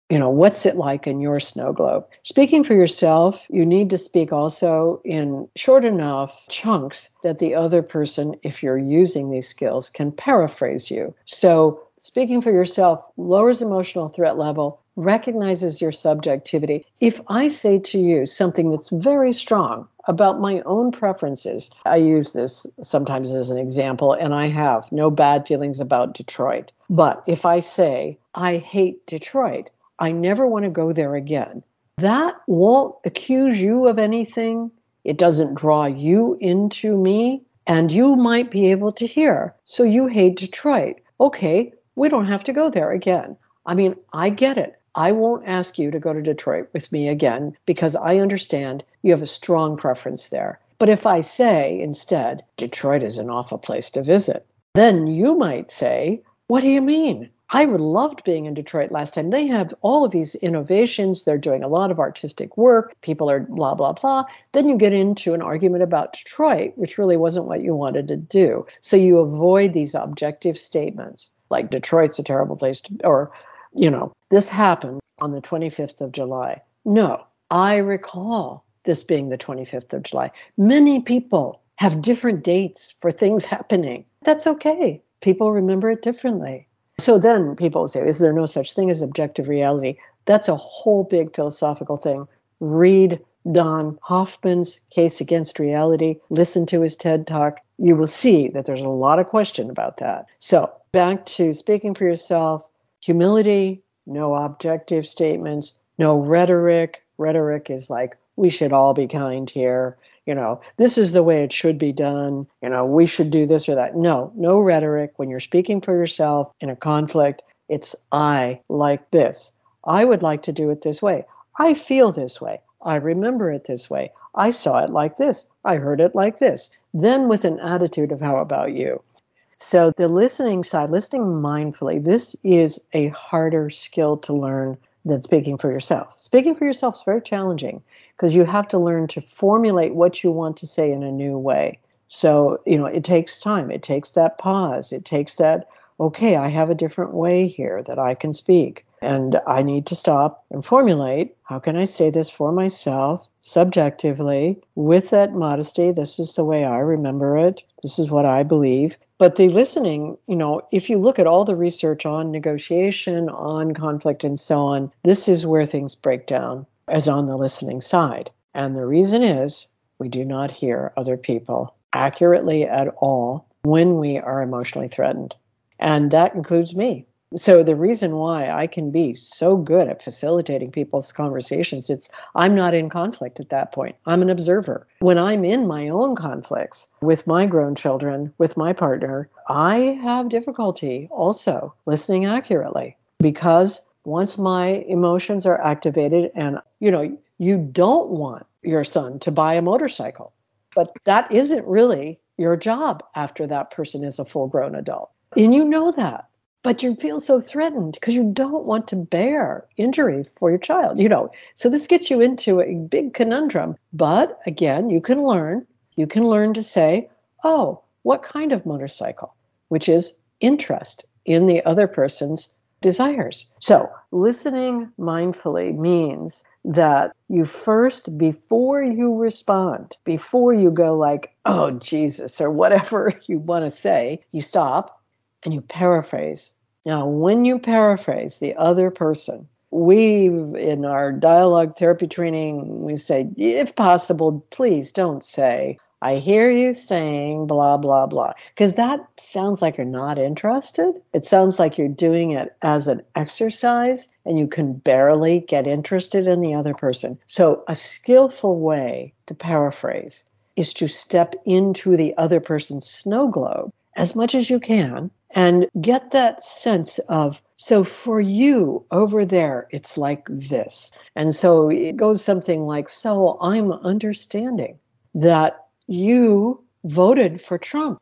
You 0.10 0.20
know, 0.20 0.30
what's 0.30 0.66
it 0.66 0.76
like 0.76 1.08
in 1.08 1.22
your 1.22 1.40
snow 1.40 1.74
globe? 1.74 2.06
Speaking 2.24 2.64
for 2.64 2.74
yourself, 2.76 3.48
you 3.50 3.66
need 3.66 3.90
to 3.90 3.98
speak 3.98 4.32
also 4.32 5.02
in 5.04 5.48
short 5.56 5.86
enough 5.86 6.46
chunks 6.50 7.10
that 7.24 7.40
the 7.40 7.56
other 7.56 7.82
person, 7.82 8.36
if 8.44 8.62
you're 8.62 8.78
using 8.78 9.32
these 9.32 9.48
skills, 9.48 9.90
can 9.90 10.12
paraphrase 10.12 10.92
you. 10.92 11.16
So, 11.26 11.82
speaking 11.98 12.42
for 12.42 12.52
yourself 12.52 13.04
lowers 13.18 13.62
emotional 13.62 14.10
threat 14.10 14.38
level, 14.38 14.80
recognizes 14.96 15.82
your 15.82 15.92
subjectivity. 15.92 16.86
If 17.00 17.22
I 17.28 17.48
say 17.48 17.80
to 17.80 18.00
you 18.00 18.26
something 18.26 18.70
that's 18.70 18.90
very 18.90 19.34
strong 19.34 19.88
about 20.08 20.40
my 20.40 20.62
own 20.62 20.92
preferences, 20.92 21.72
I 21.86 21.96
use 21.96 22.34
this 22.34 22.68
sometimes 22.82 23.34
as 23.34 23.50
an 23.50 23.58
example, 23.58 24.14
and 24.14 24.36
I 24.36 24.48
have 24.48 24.92
no 24.92 25.10
bad 25.10 25.48
feelings 25.48 25.80
about 25.80 26.14
Detroit. 26.14 26.72
But 26.90 27.24
if 27.26 27.46
I 27.46 27.62
say, 27.62 28.18
I 28.36 28.58
hate 28.58 29.06
Detroit, 29.08 29.70
I 30.04 30.12
never 30.12 30.46
want 30.46 30.64
to 30.66 30.70
go 30.70 30.92
there 30.92 31.16
again, 31.16 31.64
that 31.96 32.36
won't 32.46 32.94
accuse 33.06 33.62
you 33.62 33.88
of 33.88 33.98
anything. 33.98 34.70
It 35.06 35.18
doesn't 35.18 35.56
draw 35.56 35.86
you 35.86 36.38
into 36.42 36.98
me. 36.98 37.44
And 37.68 37.90
you 37.90 38.18
might 38.18 38.52
be 38.52 38.70
able 38.70 38.92
to 38.92 39.08
hear, 39.08 39.56
so 39.64 39.84
you 39.84 40.08
hate 40.08 40.36
Detroit. 40.36 40.98
Okay, 41.22 41.72
we 41.96 42.10
don't 42.10 42.26
have 42.26 42.44
to 42.44 42.52
go 42.52 42.70
there 42.70 42.92
again. 42.92 43.38
I 43.66 43.76
mean, 43.76 43.96
I 44.12 44.30
get 44.30 44.58
it. 44.58 44.78
I 44.96 45.14
won't 45.14 45.48
ask 45.48 45.80
you 45.80 45.90
to 45.92 46.00
go 46.00 46.12
to 46.12 46.22
Detroit 46.22 46.68
with 46.74 46.92
me 46.92 47.08
again 47.08 47.56
because 47.66 47.96
I 47.96 48.18
understand 48.18 48.84
you 49.04 49.12
have 49.12 49.22
a 49.22 49.38
strong 49.40 49.78
preference 49.78 50.28
there. 50.28 50.60
But 50.80 50.90
if 50.90 51.06
I 51.06 51.22
say 51.22 51.80
instead, 51.80 52.44
Detroit 52.58 53.04
is 53.04 53.18
an 53.18 53.30
awful 53.30 53.58
place 53.58 53.90
to 53.92 54.04
visit, 54.04 54.46
then 54.74 55.08
you 55.08 55.34
might 55.34 55.72
say, 55.72 56.22
What 56.48 56.60
do 56.60 56.68
you 56.68 56.82
mean? 56.82 57.30
I 57.50 57.66
loved 57.66 58.24
being 58.24 58.46
in 58.46 58.54
Detroit 58.54 58.92
last 58.92 59.14
time. 59.14 59.30
They 59.30 59.46
have 59.48 59.74
all 59.82 60.04
of 60.04 60.12
these 60.12 60.36
innovations. 60.36 61.24
They're 61.24 61.38
doing 61.38 61.64
a 61.64 61.68
lot 61.68 61.92
of 61.92 62.00
artistic 62.00 62.58
work. 62.58 62.94
People 63.02 63.30
are 63.30 63.42
blah, 63.42 63.76
blah, 63.76 63.94
blah. 63.94 64.24
Then 64.54 64.68
you 64.68 64.76
get 64.76 64.94
into 64.94 65.34
an 65.34 65.42
argument 65.42 65.84
about 65.84 66.14
Detroit, 66.14 66.74
which 66.76 66.98
really 66.98 67.18
wasn't 67.18 67.46
what 67.46 67.62
you 67.62 67.76
wanted 67.76 68.08
to 68.08 68.18
do. 68.18 68.66
So 68.80 68.98
you 68.98 69.20
avoid 69.20 69.74
these 69.74 69.94
objective 69.94 70.58
statements 70.58 71.32
like 71.50 71.70
Detroit's 71.70 72.18
a 72.18 72.24
terrible 72.24 72.56
place 72.56 72.82
to, 72.82 72.96
or 73.04 73.32
you 73.76 73.90
know, 73.90 74.12
this 74.30 74.50
happened 74.50 75.00
on 75.20 75.32
the 75.32 75.42
25th 75.42 76.02
of 76.02 76.12
July. 76.12 76.62
No, 76.86 77.24
I 77.52 77.78
recall 77.78 78.66
this 78.84 79.04
being 79.04 79.30
the 79.30 79.38
25th 79.38 79.94
of 79.94 80.04
July. 80.04 80.32
Many 80.58 81.02
people 81.02 81.62
have 81.76 82.02
different 82.02 82.44
dates 82.44 82.94
for 83.02 83.12
things 83.12 83.46
happening. 83.56 84.06
That's 84.24 84.48
okay. 84.48 85.02
People 85.22 85.52
remember 85.52 85.90
it 85.90 86.02
differently. 86.02 86.68
So 87.04 87.20
then 87.20 87.58
people 87.58 87.86
say, 87.86 88.08
is 88.08 88.20
there 88.20 88.32
no 88.32 88.46
such 88.46 88.72
thing 88.72 88.90
as 88.90 89.02
objective 89.02 89.50
reality? 89.50 89.98
That's 90.24 90.48
a 90.48 90.56
whole 90.56 91.04
big 91.04 91.36
philosophical 91.36 91.98
thing. 91.98 92.30
Read 92.62 93.20
Don 93.52 94.00
Hoffman's 94.02 94.80
Case 94.90 95.20
Against 95.20 95.60
Reality, 95.60 96.16
listen 96.30 96.66
to 96.68 96.80
his 96.80 96.96
TED 96.96 97.28
Talk. 97.28 97.60
You 97.78 97.98
will 97.98 98.08
see 98.08 98.48
that 98.50 98.66
there's 98.66 98.80
a 98.80 98.88
lot 98.88 99.20
of 99.20 99.28
question 99.28 99.70
about 99.70 99.98
that. 99.98 100.28
So 100.40 100.72
back 100.94 101.26
to 101.26 101.54
speaking 101.54 101.94
for 101.94 102.06
yourself, 102.06 102.66
humility, 103.02 103.82
no 104.06 104.34
objective 104.36 105.06
statements, 105.06 105.78
no 105.98 106.18
rhetoric. 106.18 107.04
Rhetoric 107.18 107.70
is 107.70 107.90
like, 107.90 108.16
we 108.38 108.50
should 108.50 108.72
all 108.72 108.94
be 108.94 109.08
kind 109.08 109.50
here. 109.50 109.98
You 110.26 110.36
know, 110.36 110.62
this 110.78 110.98
is 110.98 111.12
the 111.12 111.24
way 111.24 111.44
it 111.44 111.52
should 111.52 111.78
be 111.78 111.92
done. 111.92 112.48
You 112.62 112.70
know, 112.70 112.86
we 112.86 113.06
should 113.06 113.30
do 113.30 113.46
this 113.46 113.68
or 113.68 113.76
that. 113.76 113.96
No, 113.96 114.32
no 114.36 114.60
rhetoric. 114.60 115.14
When 115.18 115.30
you're 115.30 115.40
speaking 115.40 115.82
for 115.82 115.94
yourself 115.94 116.52
in 116.62 116.70
a 116.70 116.76
conflict, 116.76 117.44
it's 117.68 117.96
I 118.12 118.60
like 118.70 119.12
this. 119.12 119.52
I 119.86 120.06
would 120.06 120.24
like 120.24 120.42
to 120.44 120.54
do 120.54 120.70
it 120.70 120.82
this 120.82 121.02
way. 121.02 121.26
I 121.60 121.74
feel 121.74 122.12
this 122.12 122.40
way. 122.40 122.62
I 122.84 122.96
remember 122.96 123.52
it 123.52 123.66
this 123.66 123.90
way. 123.90 124.12
I 124.36 124.52
saw 124.52 124.84
it 124.84 124.90
like 124.90 125.18
this. 125.18 125.46
I 125.66 125.76
heard 125.76 126.00
it 126.00 126.16
like 126.16 126.40
this. 126.40 126.70
Then 126.94 127.28
with 127.28 127.46
an 127.46 127.60
attitude 127.60 128.12
of 128.12 128.22
how 128.22 128.38
about 128.38 128.74
you? 128.74 129.02
So, 129.60 129.92
the 129.96 130.08
listening 130.08 130.64
side, 130.64 130.90
listening 130.90 131.22
mindfully, 131.22 132.04
this 132.04 132.36
is 132.44 132.82
a 132.94 133.08
harder 133.10 133.70
skill 133.70 134.18
to 134.18 134.34
learn 134.34 134.78
than 135.06 135.22
speaking 135.22 135.58
for 135.58 135.72
yourself. 135.72 136.18
Speaking 136.22 136.54
for 136.54 136.66
yourself 136.66 136.98
is 136.98 137.04
very 137.04 137.22
challenging 137.22 137.82
because 138.24 138.36
you 138.36 138.46
have 138.46 138.70
to 138.70 138.80
learn 138.80 139.06
to 139.06 139.20
formulate 139.20 139.96
what 139.96 140.24
you 140.24 140.32
want 140.32 140.56
to 140.56 140.66
say 140.66 140.90
in 140.90 141.04
a 141.04 141.12
new 141.12 141.38
way. 141.38 141.78
So, 142.08 142.62
you 142.66 142.78
know, 142.78 142.86
it 142.86 143.04
takes 143.04 143.42
time, 143.42 143.70
it 143.70 143.84
takes 143.84 144.14
that 144.14 144.38
pause, 144.38 144.94
it 144.94 145.04
takes 145.04 145.36
that, 145.36 145.68
okay, 146.00 146.38
I 146.38 146.48
have 146.48 146.70
a 146.70 146.76
different 146.76 147.14
way 147.14 147.48
here 147.50 147.84
that 147.84 148.00
I 148.00 148.16
can 148.16 148.32
speak. 148.32 148.86
And 149.02 149.42
I 149.46 149.62
need 149.62 149.86
to 149.88 149.96
stop 149.96 150.46
and 150.52 150.64
formulate 150.64 151.36
how 151.44 151.60
can 151.60 151.76
I 151.76 151.84
say 151.84 152.10
this 152.10 152.30
for 152.30 152.54
myself 152.54 153.28
subjectively 153.42 154.58
with 154.76 155.10
that 155.10 155.34
modesty? 155.34 155.92
This 155.92 156.18
is 156.18 156.38
the 156.38 156.46
way 156.46 156.64
I 156.64 156.78
remember 156.78 157.36
it. 157.36 157.62
This 157.82 158.00
is 158.00 158.10
what 158.10 158.26
I 158.26 158.44
believe. 158.44 158.98
But 159.18 159.36
the 159.36 159.50
listening, 159.50 160.18
you 160.28 160.38
know, 160.38 160.62
if 160.72 160.90
you 160.90 160.98
look 160.98 161.20
at 161.20 161.28
all 161.28 161.44
the 161.44 161.58
research 161.58 162.06
on 162.06 162.32
negotiation, 162.32 163.28
on 163.28 163.74
conflict, 163.74 164.24
and 164.24 164.40
so 164.40 164.66
on, 164.66 164.94
this 165.04 165.28
is 165.28 165.46
where 165.46 165.66
things 165.66 165.94
break 165.94 166.26
down 166.26 166.66
as 166.94 167.08
on 167.08 167.26
the 167.26 167.36
listening 167.36 167.82
side. 167.82 168.32
And 168.54 168.78
the 168.78 168.86
reason 168.86 169.24
is 169.24 169.68
we 169.98 170.08
do 170.08 170.24
not 170.24 170.52
hear 170.52 170.94
other 170.96 171.18
people 171.18 171.76
accurately 171.92 172.64
at 172.64 172.88
all 172.98 173.48
when 173.64 173.98
we 173.98 174.20
are 174.20 174.42
emotionally 174.42 174.88
threatened. 174.88 175.36
And 175.80 176.12
that 176.12 176.36
includes 176.36 176.76
me. 176.76 177.06
So 177.36 177.64
the 177.64 177.76
reason 177.76 178.18
why 178.18 178.52
I 178.52 178.68
can 178.68 178.92
be 178.92 179.16
so 179.16 179.58
good 179.58 179.88
at 179.88 180.04
facilitating 180.04 180.70
people's 180.70 181.12
conversations, 181.12 181.90
it's 181.90 182.12
I'm 182.36 182.54
not 182.54 182.76
in 182.76 182.90
conflict 182.90 183.40
at 183.40 183.50
that 183.50 183.72
point. 183.72 183.96
I'm 184.06 184.22
an 184.22 184.30
observer. 184.30 184.86
When 185.00 185.18
I'm 185.18 185.44
in 185.44 185.66
my 185.66 185.90
own 185.90 186.16
conflicts 186.16 186.88
with 187.02 187.26
my 187.26 187.48
grown 187.48 187.74
children, 187.74 188.32
with 188.38 188.56
my 188.56 188.72
partner, 188.72 189.30
I 189.50 189.98
have 190.04 190.30
difficulty 190.30 191.08
also 191.12 191.74
listening 191.88 192.26
accurately 192.26 192.98
because 193.18 193.82
once 194.06 194.38
my 194.38 194.68
emotions 194.88 195.46
are 195.46 195.62
activated 195.62 196.32
and 196.36 196.60
you 196.80 196.92
know, 196.92 197.18
you 197.38 197.58
don't 197.58 198.10
want 198.10 198.46
your 198.62 198.84
son 198.84 199.20
to 199.20 199.32
buy 199.32 199.54
a 199.54 199.62
motorcycle, 199.62 200.34
but 200.76 200.96
that 201.06 201.32
isn't 201.32 201.66
really 201.68 202.20
your 202.38 202.56
job 202.56 203.04
after 203.16 203.46
that 203.48 203.72
person 203.72 204.04
is 204.04 204.20
a 204.20 204.26
full 204.26 204.48
grown 204.48 204.76
adult. 204.76 205.10
And 205.38 205.54
you 205.54 205.64
know 205.66 205.92
that 205.92 206.28
but 206.64 206.82
you 206.82 206.96
feel 206.96 207.20
so 207.20 207.40
threatened 207.40 207.94
because 207.94 208.16
you 208.16 208.24
don't 208.24 208.64
want 208.64 208.88
to 208.88 208.96
bear 208.96 209.66
injury 209.78 210.26
for 210.36 210.50
your 210.50 210.58
child 210.58 211.00
you 211.00 211.08
know 211.08 211.30
so 211.54 211.70
this 211.70 211.86
gets 211.86 212.10
you 212.10 212.20
into 212.20 212.62
a 212.62 212.76
big 212.90 213.14
conundrum 213.14 213.76
but 213.92 214.40
again 214.48 214.90
you 214.90 215.00
can 215.00 215.24
learn 215.24 215.66
you 215.96 216.08
can 216.08 216.24
learn 216.24 216.54
to 216.54 216.64
say 216.64 217.08
oh 217.44 217.80
what 218.02 218.24
kind 218.24 218.52
of 218.52 218.66
motorcycle 218.66 219.36
which 219.68 219.88
is 219.88 220.18
interest 220.40 221.06
in 221.26 221.46
the 221.46 221.64
other 221.66 221.88
person's 221.88 222.56
desires 222.84 223.52
so 223.60 223.90
listening 224.12 224.88
mindfully 225.00 225.76
means 225.76 226.44
that 226.64 227.16
you 227.30 227.44
first 227.44 228.16
before 228.18 228.84
you 228.84 229.16
respond 229.16 229.98
before 230.04 230.54
you 230.54 230.70
go 230.70 230.96
like 230.96 231.34
oh 231.46 231.72
jesus 231.72 232.40
or 232.40 232.52
whatever 232.52 233.12
you 233.26 233.40
want 233.40 233.66
to 233.66 233.72
say 233.72 234.20
you 234.32 234.42
stop 234.42 235.00
and 235.44 235.54
you 235.54 235.62
paraphrase. 235.62 236.54
Now, 236.86 237.06
when 237.06 237.46
you 237.46 237.60
paraphrase 237.60 238.40
the 238.40 238.56
other 238.56 238.92
person, 238.92 239.48
we 239.72 240.28
in 240.28 240.86
our 240.86 241.12
dialogue 241.12 241.76
therapy 241.76 242.08
training, 242.08 242.84
we 242.84 242.96
say, 242.96 243.30
if 243.38 243.76
possible, 243.76 244.46
please 244.52 244.92
don't 244.92 245.24
say, 245.24 245.78
I 246.04 246.18
hear 246.18 246.52
you 246.52 246.74
saying 246.74 247.48
blah, 247.48 247.78
blah, 247.78 248.08
blah, 248.08 248.34
because 248.54 248.74
that 248.74 249.00
sounds 249.18 249.62
like 249.62 249.78
you're 249.78 249.86
not 249.86 250.20
interested. 250.20 251.02
It 251.14 251.24
sounds 251.24 251.60
like 251.60 251.78
you're 251.78 251.88
doing 251.88 252.32
it 252.32 252.54
as 252.62 252.90
an 252.90 253.02
exercise 253.16 254.10
and 254.26 254.38
you 254.38 254.46
can 254.46 254.74
barely 254.74 255.40
get 255.40 255.66
interested 255.66 256.28
in 256.28 256.42
the 256.42 256.54
other 256.54 256.74
person. 256.74 257.18
So, 257.28 257.64
a 257.70 257.76
skillful 257.76 258.60
way 258.60 259.14
to 259.28 259.34
paraphrase 259.34 260.26
is 260.58 260.74
to 260.74 260.90
step 260.90 261.36
into 261.46 261.96
the 261.96 262.14
other 262.18 262.42
person's 262.42 262.86
snow 262.86 263.30
globe 263.30 263.72
as 263.96 264.14
much 264.14 264.36
as 264.36 264.50
you 264.50 264.60
can 264.60 265.10
and 265.32 265.68
get 265.80 266.12
that 266.12 266.44
sense 266.44 267.00
of 267.10 267.42
so 267.56 267.84
for 267.84 268.20
you 268.20 268.84
over 268.92 269.26
there 269.26 269.68
it's 269.72 269.98
like 269.98 270.28
this 270.30 270.92
and 271.16 271.34
so 271.34 271.70
it 271.70 271.96
goes 271.96 272.24
something 272.24 272.66
like 272.66 272.90
so 272.90 273.38
i'm 273.42 273.72
understanding 273.72 274.78
that 275.16 275.63
you 275.94 276.62
voted 276.86 277.40
for 277.40 277.58
trump 277.58 278.00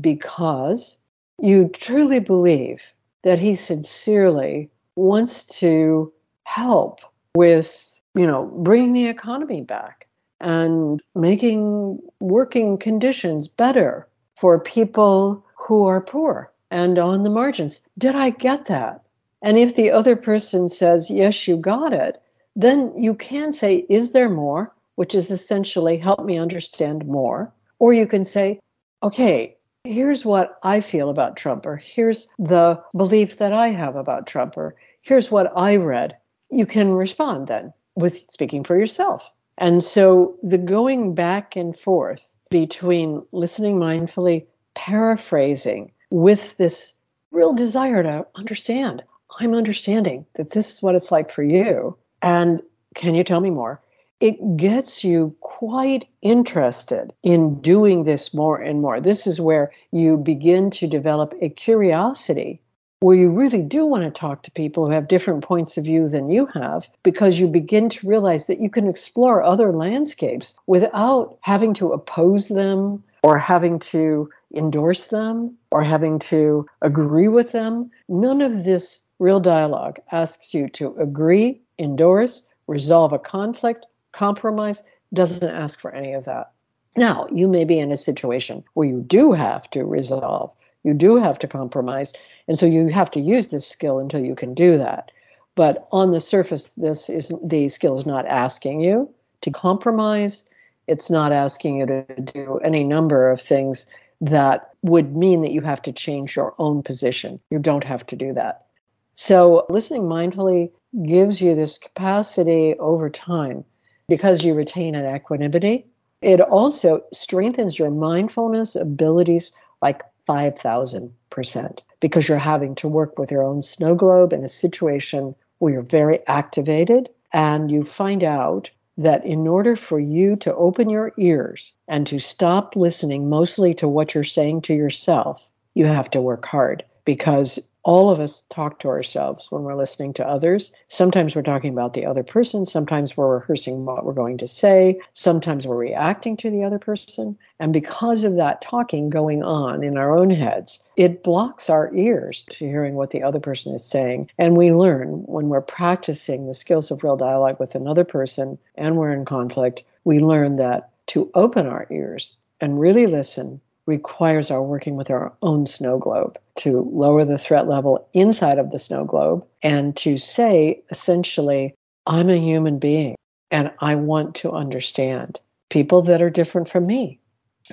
because 0.00 0.96
you 1.38 1.68
truly 1.74 2.18
believe 2.18 2.82
that 3.22 3.38
he 3.38 3.54
sincerely 3.54 4.70
wants 4.96 5.44
to 5.44 6.12
help 6.44 7.00
with 7.34 8.00
you 8.14 8.26
know 8.26 8.46
bringing 8.62 8.94
the 8.94 9.06
economy 9.06 9.60
back 9.60 10.06
and 10.40 11.02
making 11.14 11.98
working 12.20 12.78
conditions 12.78 13.48
better 13.48 14.08
for 14.36 14.58
people 14.58 15.44
who 15.54 15.84
are 15.84 16.00
poor 16.00 16.52
and 16.70 16.98
on 16.98 17.22
the 17.22 17.30
margins. 17.30 17.86
Did 17.98 18.14
I 18.14 18.30
get 18.30 18.66
that? 18.66 19.02
And 19.42 19.58
if 19.58 19.76
the 19.76 19.90
other 19.90 20.16
person 20.16 20.68
says, 20.68 21.10
yes, 21.10 21.46
you 21.46 21.56
got 21.56 21.92
it, 21.92 22.20
then 22.54 22.92
you 22.96 23.14
can 23.14 23.52
say, 23.52 23.86
is 23.88 24.12
there 24.12 24.30
more? 24.30 24.72
Which 24.96 25.14
is 25.14 25.30
essentially, 25.30 25.96
help 25.96 26.24
me 26.24 26.36
understand 26.38 27.06
more. 27.06 27.52
Or 27.78 27.92
you 27.92 28.06
can 28.06 28.24
say, 28.24 28.60
okay, 29.02 29.56
here's 29.84 30.24
what 30.24 30.58
I 30.62 30.80
feel 30.80 31.10
about 31.10 31.36
Trump, 31.36 31.64
or 31.64 31.76
here's 31.76 32.28
the 32.38 32.82
belief 32.96 33.38
that 33.38 33.52
I 33.52 33.68
have 33.68 33.96
about 33.96 34.26
Trump, 34.26 34.56
or 34.56 34.74
here's 35.02 35.30
what 35.30 35.52
I 35.56 35.76
read. 35.76 36.16
You 36.50 36.66
can 36.66 36.92
respond 36.92 37.46
then 37.46 37.72
with 37.94 38.18
speaking 38.30 38.64
for 38.64 38.78
yourself. 38.78 39.30
And 39.58 39.82
so 39.82 40.36
the 40.42 40.58
going 40.58 41.14
back 41.14 41.56
and 41.56 41.76
forth 41.76 42.34
between 42.50 43.22
listening 43.32 43.76
mindfully, 43.76 44.46
paraphrasing, 44.74 45.92
with 46.10 46.56
this 46.56 46.94
real 47.30 47.52
desire 47.52 48.02
to 48.02 48.26
understand. 48.34 49.02
I'm 49.40 49.54
understanding 49.54 50.24
that 50.34 50.50
this 50.50 50.74
is 50.74 50.82
what 50.82 50.94
it's 50.94 51.10
like 51.10 51.30
for 51.30 51.42
you. 51.42 51.96
And 52.22 52.62
can 52.94 53.14
you 53.14 53.24
tell 53.24 53.40
me 53.40 53.50
more? 53.50 53.80
It 54.20 54.56
gets 54.56 55.04
you 55.04 55.34
quite 55.40 56.08
interested 56.22 57.12
in 57.22 57.60
doing 57.60 58.04
this 58.04 58.32
more 58.32 58.58
and 58.58 58.80
more. 58.80 59.00
This 59.00 59.26
is 59.26 59.40
where 59.40 59.70
you 59.92 60.16
begin 60.16 60.70
to 60.70 60.86
develop 60.86 61.34
a 61.40 61.50
curiosity 61.50 62.60
where 63.00 63.16
you 63.16 63.28
really 63.28 63.62
do 63.62 63.84
want 63.84 64.02
to 64.04 64.10
talk 64.10 64.42
to 64.42 64.50
people 64.50 64.86
who 64.86 64.92
have 64.92 65.08
different 65.08 65.44
points 65.44 65.76
of 65.76 65.84
view 65.84 66.08
than 66.08 66.30
you 66.30 66.46
have 66.46 66.88
because 67.02 67.38
you 67.38 67.46
begin 67.46 67.90
to 67.90 68.08
realize 68.08 68.46
that 68.46 68.60
you 68.60 68.70
can 68.70 68.88
explore 68.88 69.42
other 69.42 69.70
landscapes 69.70 70.58
without 70.66 71.36
having 71.42 71.74
to 71.74 71.92
oppose 71.92 72.48
them 72.48 73.02
or 73.22 73.36
having 73.36 73.78
to 73.78 74.30
endorse 74.54 75.08
them 75.08 75.54
or 75.72 75.82
having 75.82 76.18
to 76.18 76.66
agree 76.80 77.28
with 77.28 77.52
them. 77.52 77.90
None 78.08 78.40
of 78.40 78.64
this 78.64 79.02
real 79.18 79.40
dialogue 79.40 79.98
asks 80.10 80.54
you 80.54 80.68
to 80.70 80.96
agree, 80.96 81.60
endorse, 81.78 82.48
resolve 82.66 83.12
a 83.12 83.18
conflict, 83.18 83.86
compromise, 84.16 84.82
doesn't 85.12 85.54
ask 85.54 85.78
for 85.78 85.92
any 85.92 86.12
of 86.12 86.24
that. 86.24 86.50
Now, 86.96 87.26
you 87.30 87.46
may 87.46 87.64
be 87.64 87.78
in 87.78 87.92
a 87.92 87.96
situation 87.96 88.64
where 88.72 88.88
you 88.88 89.02
do 89.02 89.32
have 89.32 89.68
to 89.70 89.84
resolve, 89.84 90.50
you 90.82 90.94
do 90.94 91.16
have 91.16 91.38
to 91.40 91.46
compromise, 91.46 92.14
and 92.48 92.58
so 92.58 92.64
you 92.64 92.88
have 92.88 93.10
to 93.10 93.20
use 93.20 93.48
this 93.48 93.66
skill 93.66 93.98
until 93.98 94.24
you 94.24 94.34
can 94.34 94.54
do 94.54 94.78
that. 94.78 95.10
But 95.56 95.86
on 95.92 96.10
the 96.10 96.20
surface, 96.20 96.74
this 96.74 97.10
is 97.10 97.32
the 97.42 97.68
skill 97.68 97.94
is 97.94 98.06
not 98.06 98.26
asking 98.26 98.80
you 98.80 99.08
to 99.42 99.50
compromise. 99.50 100.48
It's 100.86 101.10
not 101.10 101.32
asking 101.32 101.80
you 101.80 101.86
to 101.86 102.04
do 102.20 102.58
any 102.62 102.84
number 102.84 103.30
of 103.30 103.40
things 103.40 103.86
that 104.20 104.70
would 104.82 105.16
mean 105.16 105.42
that 105.42 105.52
you 105.52 105.60
have 105.60 105.82
to 105.82 105.92
change 105.92 106.36
your 106.36 106.54
own 106.58 106.82
position. 106.82 107.40
You 107.50 107.58
don't 107.58 107.84
have 107.84 108.06
to 108.06 108.16
do 108.16 108.32
that. 108.34 108.66
So, 109.14 109.66
listening 109.68 110.02
mindfully 110.02 110.70
gives 111.04 111.40
you 111.40 111.54
this 111.54 111.78
capacity 111.78 112.74
over 112.78 113.10
time 113.10 113.64
because 114.08 114.44
you 114.44 114.54
retain 114.54 114.94
an 114.94 115.14
equanimity. 115.14 115.86
It 116.22 116.40
also 116.40 117.02
strengthens 117.12 117.78
your 117.78 117.90
mindfulness 117.90 118.76
abilities 118.76 119.52
like 119.82 120.02
5,000% 120.28 121.82
because 122.00 122.28
you're 122.28 122.38
having 122.38 122.74
to 122.76 122.88
work 122.88 123.18
with 123.18 123.30
your 123.30 123.42
own 123.42 123.62
snow 123.62 123.94
globe 123.94 124.32
in 124.32 124.42
a 124.42 124.48
situation 124.48 125.34
where 125.58 125.72
you're 125.72 125.82
very 125.82 126.26
activated 126.26 127.08
and 127.32 127.70
you 127.70 127.82
find 127.82 128.24
out 128.24 128.70
that 128.98 129.24
in 129.24 129.46
order 129.46 129.76
for 129.76 130.00
you 130.00 130.36
to 130.36 130.54
open 130.54 130.88
your 130.88 131.12
ears 131.18 131.72
and 131.86 132.06
to 132.06 132.18
stop 132.18 132.74
listening 132.76 133.28
mostly 133.28 133.74
to 133.74 133.86
what 133.86 134.14
you're 134.14 134.24
saying 134.24 134.62
to 134.62 134.74
yourself, 134.74 135.50
you 135.74 135.84
have 135.84 136.10
to 136.10 136.20
work 136.20 136.46
hard 136.46 136.82
because 137.04 137.68
all 137.86 138.10
of 138.10 138.18
us 138.18 138.42
talk 138.50 138.80
to 138.80 138.88
ourselves 138.88 139.52
when 139.52 139.62
we're 139.62 139.76
listening 139.76 140.12
to 140.12 140.26
others. 140.26 140.72
Sometimes 140.88 141.36
we're 141.36 141.42
talking 141.42 141.72
about 141.72 141.92
the 141.92 142.04
other 142.04 142.24
person. 142.24 142.66
Sometimes 142.66 143.16
we're 143.16 143.38
rehearsing 143.38 143.84
what 143.84 144.04
we're 144.04 144.12
going 144.12 144.38
to 144.38 144.46
say. 144.46 144.98
Sometimes 145.12 145.68
we're 145.68 145.76
reacting 145.76 146.36
to 146.38 146.50
the 146.50 146.64
other 146.64 146.80
person. 146.80 147.38
And 147.60 147.72
because 147.72 148.24
of 148.24 148.34
that 148.34 148.60
talking 148.60 149.08
going 149.08 149.44
on 149.44 149.84
in 149.84 149.96
our 149.96 150.18
own 150.18 150.30
heads, 150.30 150.84
it 150.96 151.22
blocks 151.22 151.70
our 151.70 151.94
ears 151.94 152.42
to 152.50 152.66
hearing 152.66 152.96
what 152.96 153.10
the 153.10 153.22
other 153.22 153.38
person 153.38 153.72
is 153.72 153.84
saying. 153.84 154.28
And 154.36 154.56
we 154.56 154.72
learn 154.72 155.22
when 155.26 155.48
we're 155.48 155.60
practicing 155.60 156.48
the 156.48 156.54
skills 156.54 156.90
of 156.90 157.04
real 157.04 157.16
dialogue 157.16 157.60
with 157.60 157.76
another 157.76 158.04
person 158.04 158.58
and 158.74 158.96
we're 158.96 159.12
in 159.12 159.24
conflict, 159.24 159.84
we 160.02 160.18
learn 160.18 160.56
that 160.56 160.90
to 161.06 161.30
open 161.34 161.68
our 161.68 161.86
ears 161.92 162.34
and 162.60 162.80
really 162.80 163.06
listen 163.06 163.60
requires 163.86 164.50
our 164.50 164.62
working 164.62 164.96
with 164.96 165.10
our 165.10 165.32
own 165.42 165.66
snow 165.66 165.98
globe 165.98 166.38
to 166.56 166.88
lower 166.92 167.24
the 167.24 167.38
threat 167.38 167.68
level 167.68 168.08
inside 168.12 168.58
of 168.58 168.70
the 168.70 168.78
snow 168.78 169.04
globe 169.04 169.46
and 169.62 169.96
to 169.96 170.16
say 170.16 170.82
essentially, 170.90 171.74
I'm 172.06 172.28
a 172.28 172.36
human 172.36 172.78
being 172.78 173.16
and 173.50 173.70
I 173.80 173.94
want 173.94 174.34
to 174.36 174.52
understand 174.52 175.40
people 175.70 176.02
that 176.02 176.22
are 176.22 176.30
different 176.30 176.68
from 176.68 176.86
me, 176.86 177.20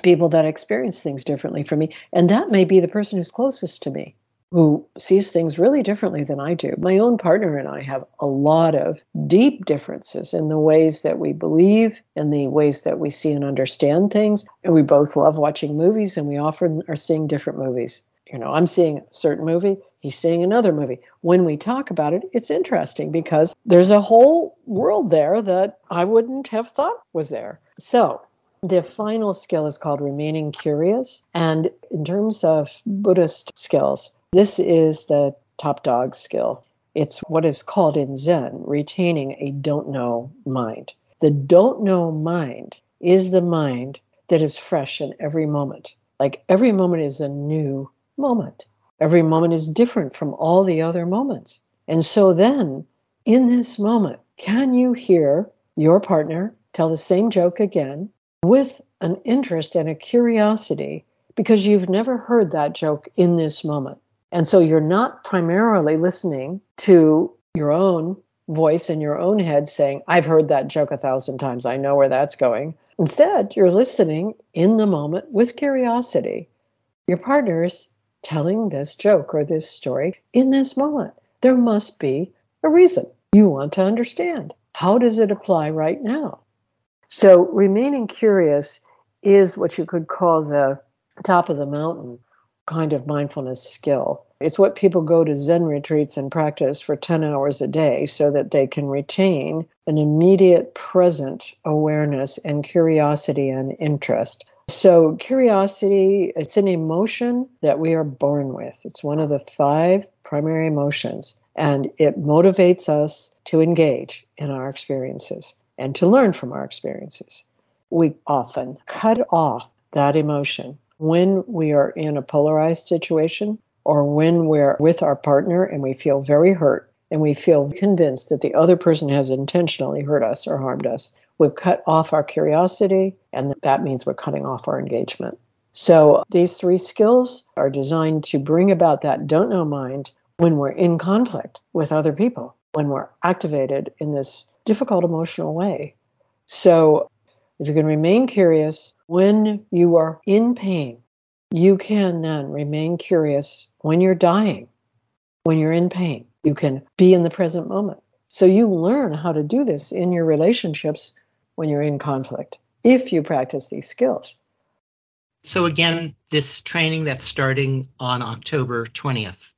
people 0.02 0.28
that 0.28 0.44
experience 0.44 1.02
things 1.02 1.24
differently 1.24 1.64
from 1.64 1.80
me. 1.80 1.94
And 2.12 2.28
that 2.30 2.50
may 2.50 2.64
be 2.64 2.80
the 2.80 2.88
person 2.88 3.18
who's 3.18 3.30
closest 3.30 3.82
to 3.82 3.90
me 3.90 4.14
who 4.50 4.86
sees 4.96 5.32
things 5.32 5.58
really 5.58 5.82
differently 5.82 6.22
than 6.22 6.38
I 6.38 6.54
do. 6.54 6.74
My 6.78 6.98
own 6.98 7.18
partner 7.18 7.56
and 7.56 7.68
I 7.68 7.82
have 7.82 8.04
a 8.20 8.26
lot 8.26 8.74
of 8.74 9.00
deep 9.26 9.64
differences 9.64 10.32
in 10.32 10.48
the 10.48 10.58
ways 10.58 11.02
that 11.02 11.18
we 11.18 11.32
believe, 11.32 12.00
in 12.14 12.30
the 12.30 12.46
ways 12.48 12.82
that 12.82 12.98
we 12.98 13.10
see 13.10 13.32
and 13.32 13.44
understand 13.44 14.12
things. 14.12 14.46
And 14.62 14.72
we 14.72 14.82
both 14.82 15.16
love 15.16 15.38
watching 15.38 15.76
movies, 15.76 16.16
and 16.16 16.28
we 16.28 16.36
often 16.36 16.82
are 16.88 16.96
seeing 16.96 17.26
different 17.26 17.58
movies. 17.58 18.02
You 18.32 18.38
know, 18.38 18.52
I'm 18.52 18.66
seeing 18.66 18.98
a 18.98 19.02
certain 19.10 19.44
movie, 19.44 19.76
he's 20.00 20.16
seeing 20.16 20.42
another 20.42 20.72
movie. 20.72 21.00
When 21.22 21.44
we 21.44 21.56
talk 21.56 21.90
about 21.90 22.14
it, 22.14 22.22
it's 22.32 22.50
interesting 22.50 23.10
because 23.10 23.54
there's 23.66 23.90
a 23.90 24.00
whole 24.00 24.56
world 24.66 25.10
there 25.10 25.42
that 25.42 25.78
I 25.90 26.04
wouldn't 26.04 26.48
have 26.48 26.68
thought 26.70 27.02
was 27.12 27.28
there. 27.28 27.60
So, 27.78 28.22
the 28.62 28.82
final 28.82 29.34
skill 29.34 29.66
is 29.66 29.76
called 29.76 30.00
remaining 30.00 30.50
curious. 30.50 31.26
And 31.34 31.70
in 31.90 32.04
terms 32.04 32.42
of 32.44 32.80
Buddhist 32.86 33.52
skills, 33.56 34.12
this 34.34 34.58
is 34.58 35.06
the 35.06 35.32
top 35.58 35.84
dog 35.84 36.16
skill. 36.16 36.64
It's 36.96 37.20
what 37.28 37.44
is 37.44 37.62
called 37.62 37.96
in 37.96 38.16
Zen 38.16 38.64
retaining 38.64 39.36
a 39.38 39.52
don't 39.52 39.90
know 39.90 40.28
mind. 40.44 40.92
The 41.20 41.30
don't 41.30 41.82
know 41.82 42.10
mind 42.10 42.76
is 42.98 43.30
the 43.30 43.40
mind 43.40 44.00
that 44.28 44.42
is 44.42 44.56
fresh 44.56 45.00
in 45.00 45.14
every 45.20 45.46
moment. 45.46 45.94
Like 46.18 46.42
every 46.48 46.72
moment 46.72 47.04
is 47.04 47.20
a 47.20 47.28
new 47.28 47.88
moment. 48.16 48.66
Every 48.98 49.22
moment 49.22 49.52
is 49.52 49.68
different 49.68 50.16
from 50.16 50.34
all 50.34 50.64
the 50.64 50.82
other 50.82 51.06
moments. 51.06 51.60
And 51.86 52.04
so 52.04 52.32
then, 52.32 52.84
in 53.24 53.46
this 53.46 53.78
moment, 53.78 54.18
can 54.36 54.74
you 54.74 54.94
hear 54.94 55.48
your 55.76 56.00
partner 56.00 56.52
tell 56.72 56.88
the 56.88 56.96
same 56.96 57.30
joke 57.30 57.60
again 57.60 58.10
with 58.42 58.80
an 59.00 59.14
interest 59.24 59.76
and 59.76 59.88
a 59.88 59.94
curiosity 59.94 61.04
because 61.36 61.68
you've 61.68 61.88
never 61.88 62.16
heard 62.16 62.50
that 62.50 62.74
joke 62.74 63.08
in 63.16 63.36
this 63.36 63.64
moment? 63.64 63.98
And 64.34 64.48
so 64.48 64.58
you're 64.58 64.80
not 64.80 65.22
primarily 65.22 65.96
listening 65.96 66.60
to 66.78 67.32
your 67.54 67.70
own 67.70 68.16
voice 68.48 68.90
in 68.90 69.00
your 69.00 69.16
own 69.16 69.38
head 69.38 69.68
saying, 69.68 70.02
I've 70.08 70.26
heard 70.26 70.48
that 70.48 70.66
joke 70.66 70.90
a 70.90 70.98
thousand 70.98 71.38
times. 71.38 71.64
I 71.64 71.76
know 71.76 71.94
where 71.94 72.08
that's 72.08 72.34
going. 72.34 72.74
Instead, 72.98 73.54
you're 73.54 73.70
listening 73.70 74.34
in 74.52 74.76
the 74.76 74.88
moment 74.88 75.30
with 75.30 75.54
curiosity. 75.54 76.48
Your 77.06 77.16
partner's 77.16 77.90
telling 78.22 78.70
this 78.70 78.96
joke 78.96 79.32
or 79.34 79.44
this 79.44 79.70
story 79.70 80.16
in 80.32 80.50
this 80.50 80.76
moment. 80.76 81.14
There 81.40 81.56
must 81.56 82.00
be 82.00 82.32
a 82.64 82.68
reason 82.68 83.06
you 83.32 83.48
want 83.48 83.72
to 83.74 83.84
understand. 83.84 84.52
How 84.72 84.98
does 84.98 85.20
it 85.20 85.30
apply 85.30 85.70
right 85.70 86.02
now? 86.02 86.40
So, 87.06 87.46
remaining 87.52 88.08
curious 88.08 88.80
is 89.22 89.56
what 89.56 89.78
you 89.78 89.86
could 89.86 90.08
call 90.08 90.42
the 90.42 90.80
top 91.22 91.48
of 91.48 91.56
the 91.56 91.66
mountain 91.66 92.18
kind 92.66 92.92
of 92.92 93.06
mindfulness 93.06 93.62
skill. 93.62 94.24
It's 94.40 94.58
what 94.58 94.74
people 94.74 95.02
go 95.02 95.24
to 95.24 95.34
Zen 95.34 95.64
retreats 95.64 96.16
and 96.16 96.30
practice 96.30 96.80
for 96.80 96.96
10 96.96 97.24
hours 97.24 97.62
a 97.62 97.68
day 97.68 98.06
so 98.06 98.30
that 98.30 98.50
they 98.50 98.66
can 98.66 98.86
retain 98.86 99.66
an 99.86 99.98
immediate 99.98 100.74
present 100.74 101.52
awareness 101.64 102.38
and 102.38 102.64
curiosity 102.64 103.48
and 103.48 103.76
interest. 103.78 104.44
So, 104.68 105.16
curiosity, 105.16 106.32
it's 106.36 106.56
an 106.56 106.68
emotion 106.68 107.46
that 107.60 107.78
we 107.78 107.92
are 107.94 108.04
born 108.04 108.54
with. 108.54 108.80
It's 108.84 109.04
one 109.04 109.20
of 109.20 109.28
the 109.28 109.38
five 109.38 110.06
primary 110.22 110.66
emotions, 110.66 111.42
and 111.54 111.90
it 111.98 112.18
motivates 112.18 112.88
us 112.88 113.34
to 113.44 113.60
engage 113.60 114.26
in 114.38 114.50
our 114.50 114.70
experiences 114.70 115.54
and 115.76 115.94
to 115.96 116.06
learn 116.06 116.32
from 116.32 116.52
our 116.52 116.64
experiences. 116.64 117.44
We 117.90 118.14
often 118.26 118.78
cut 118.86 119.26
off 119.30 119.70
that 119.92 120.16
emotion 120.16 120.78
when 121.04 121.44
we 121.46 121.72
are 121.72 121.90
in 121.90 122.16
a 122.16 122.22
polarized 122.22 122.86
situation 122.86 123.58
or 123.84 124.04
when 124.04 124.46
we're 124.46 124.76
with 124.80 125.02
our 125.02 125.14
partner 125.14 125.62
and 125.62 125.82
we 125.82 125.92
feel 125.92 126.22
very 126.22 126.54
hurt 126.54 126.90
and 127.10 127.20
we 127.20 127.34
feel 127.34 127.70
convinced 127.76 128.30
that 128.30 128.40
the 128.40 128.54
other 128.54 128.76
person 128.76 129.10
has 129.10 129.28
intentionally 129.28 130.00
hurt 130.00 130.22
us 130.22 130.46
or 130.46 130.56
harmed 130.56 130.86
us, 130.86 131.14
we've 131.38 131.54
cut 131.54 131.82
off 131.86 132.14
our 132.14 132.24
curiosity, 132.24 133.14
and 133.32 133.54
that 133.62 133.82
means 133.82 134.06
we're 134.06 134.14
cutting 134.14 134.46
off 134.46 134.66
our 134.66 134.80
engagement. 134.80 135.38
So, 135.72 136.22
these 136.30 136.56
three 136.56 136.78
skills 136.78 137.44
are 137.56 137.68
designed 137.68 138.24
to 138.24 138.38
bring 138.38 138.70
about 138.70 139.02
that 139.02 139.26
don't 139.26 139.50
know 139.50 139.64
mind 139.64 140.12
when 140.38 140.56
we're 140.56 140.70
in 140.70 140.98
conflict 140.98 141.60
with 141.72 141.92
other 141.92 142.12
people, 142.12 142.54
when 142.72 142.88
we're 142.88 143.08
activated 143.24 143.92
in 143.98 144.12
this 144.12 144.46
difficult 144.64 145.04
emotional 145.04 145.52
way. 145.52 145.94
So, 146.46 147.08
if 147.64 147.68
you 147.68 147.74
can 147.74 147.86
remain 147.86 148.26
curious 148.26 148.94
when 149.06 149.64
you 149.70 149.96
are 149.96 150.20
in 150.26 150.54
pain, 150.54 150.98
you 151.50 151.78
can 151.78 152.20
then 152.20 152.50
remain 152.50 152.98
curious 152.98 153.70
when 153.78 154.02
you're 154.02 154.14
dying, 154.14 154.68
when 155.44 155.56
you're 155.56 155.72
in 155.72 155.88
pain. 155.88 156.26
You 156.42 156.54
can 156.54 156.82
be 156.98 157.14
in 157.14 157.22
the 157.22 157.30
present 157.30 157.66
moment. 157.66 158.02
So 158.28 158.44
you 158.44 158.68
learn 158.68 159.14
how 159.14 159.32
to 159.32 159.42
do 159.42 159.64
this 159.64 159.92
in 159.92 160.12
your 160.12 160.26
relationships 160.26 161.14
when 161.54 161.70
you're 161.70 161.80
in 161.80 161.98
conflict 161.98 162.58
if 162.82 163.14
you 163.14 163.22
practice 163.22 163.70
these 163.70 163.88
skills. 163.88 164.36
So, 165.44 165.64
again, 165.64 166.14
this 166.28 166.60
training 166.60 167.04
that's 167.04 167.24
starting 167.24 167.88
on 167.98 168.20
October 168.20 168.84
20th. 168.84 169.54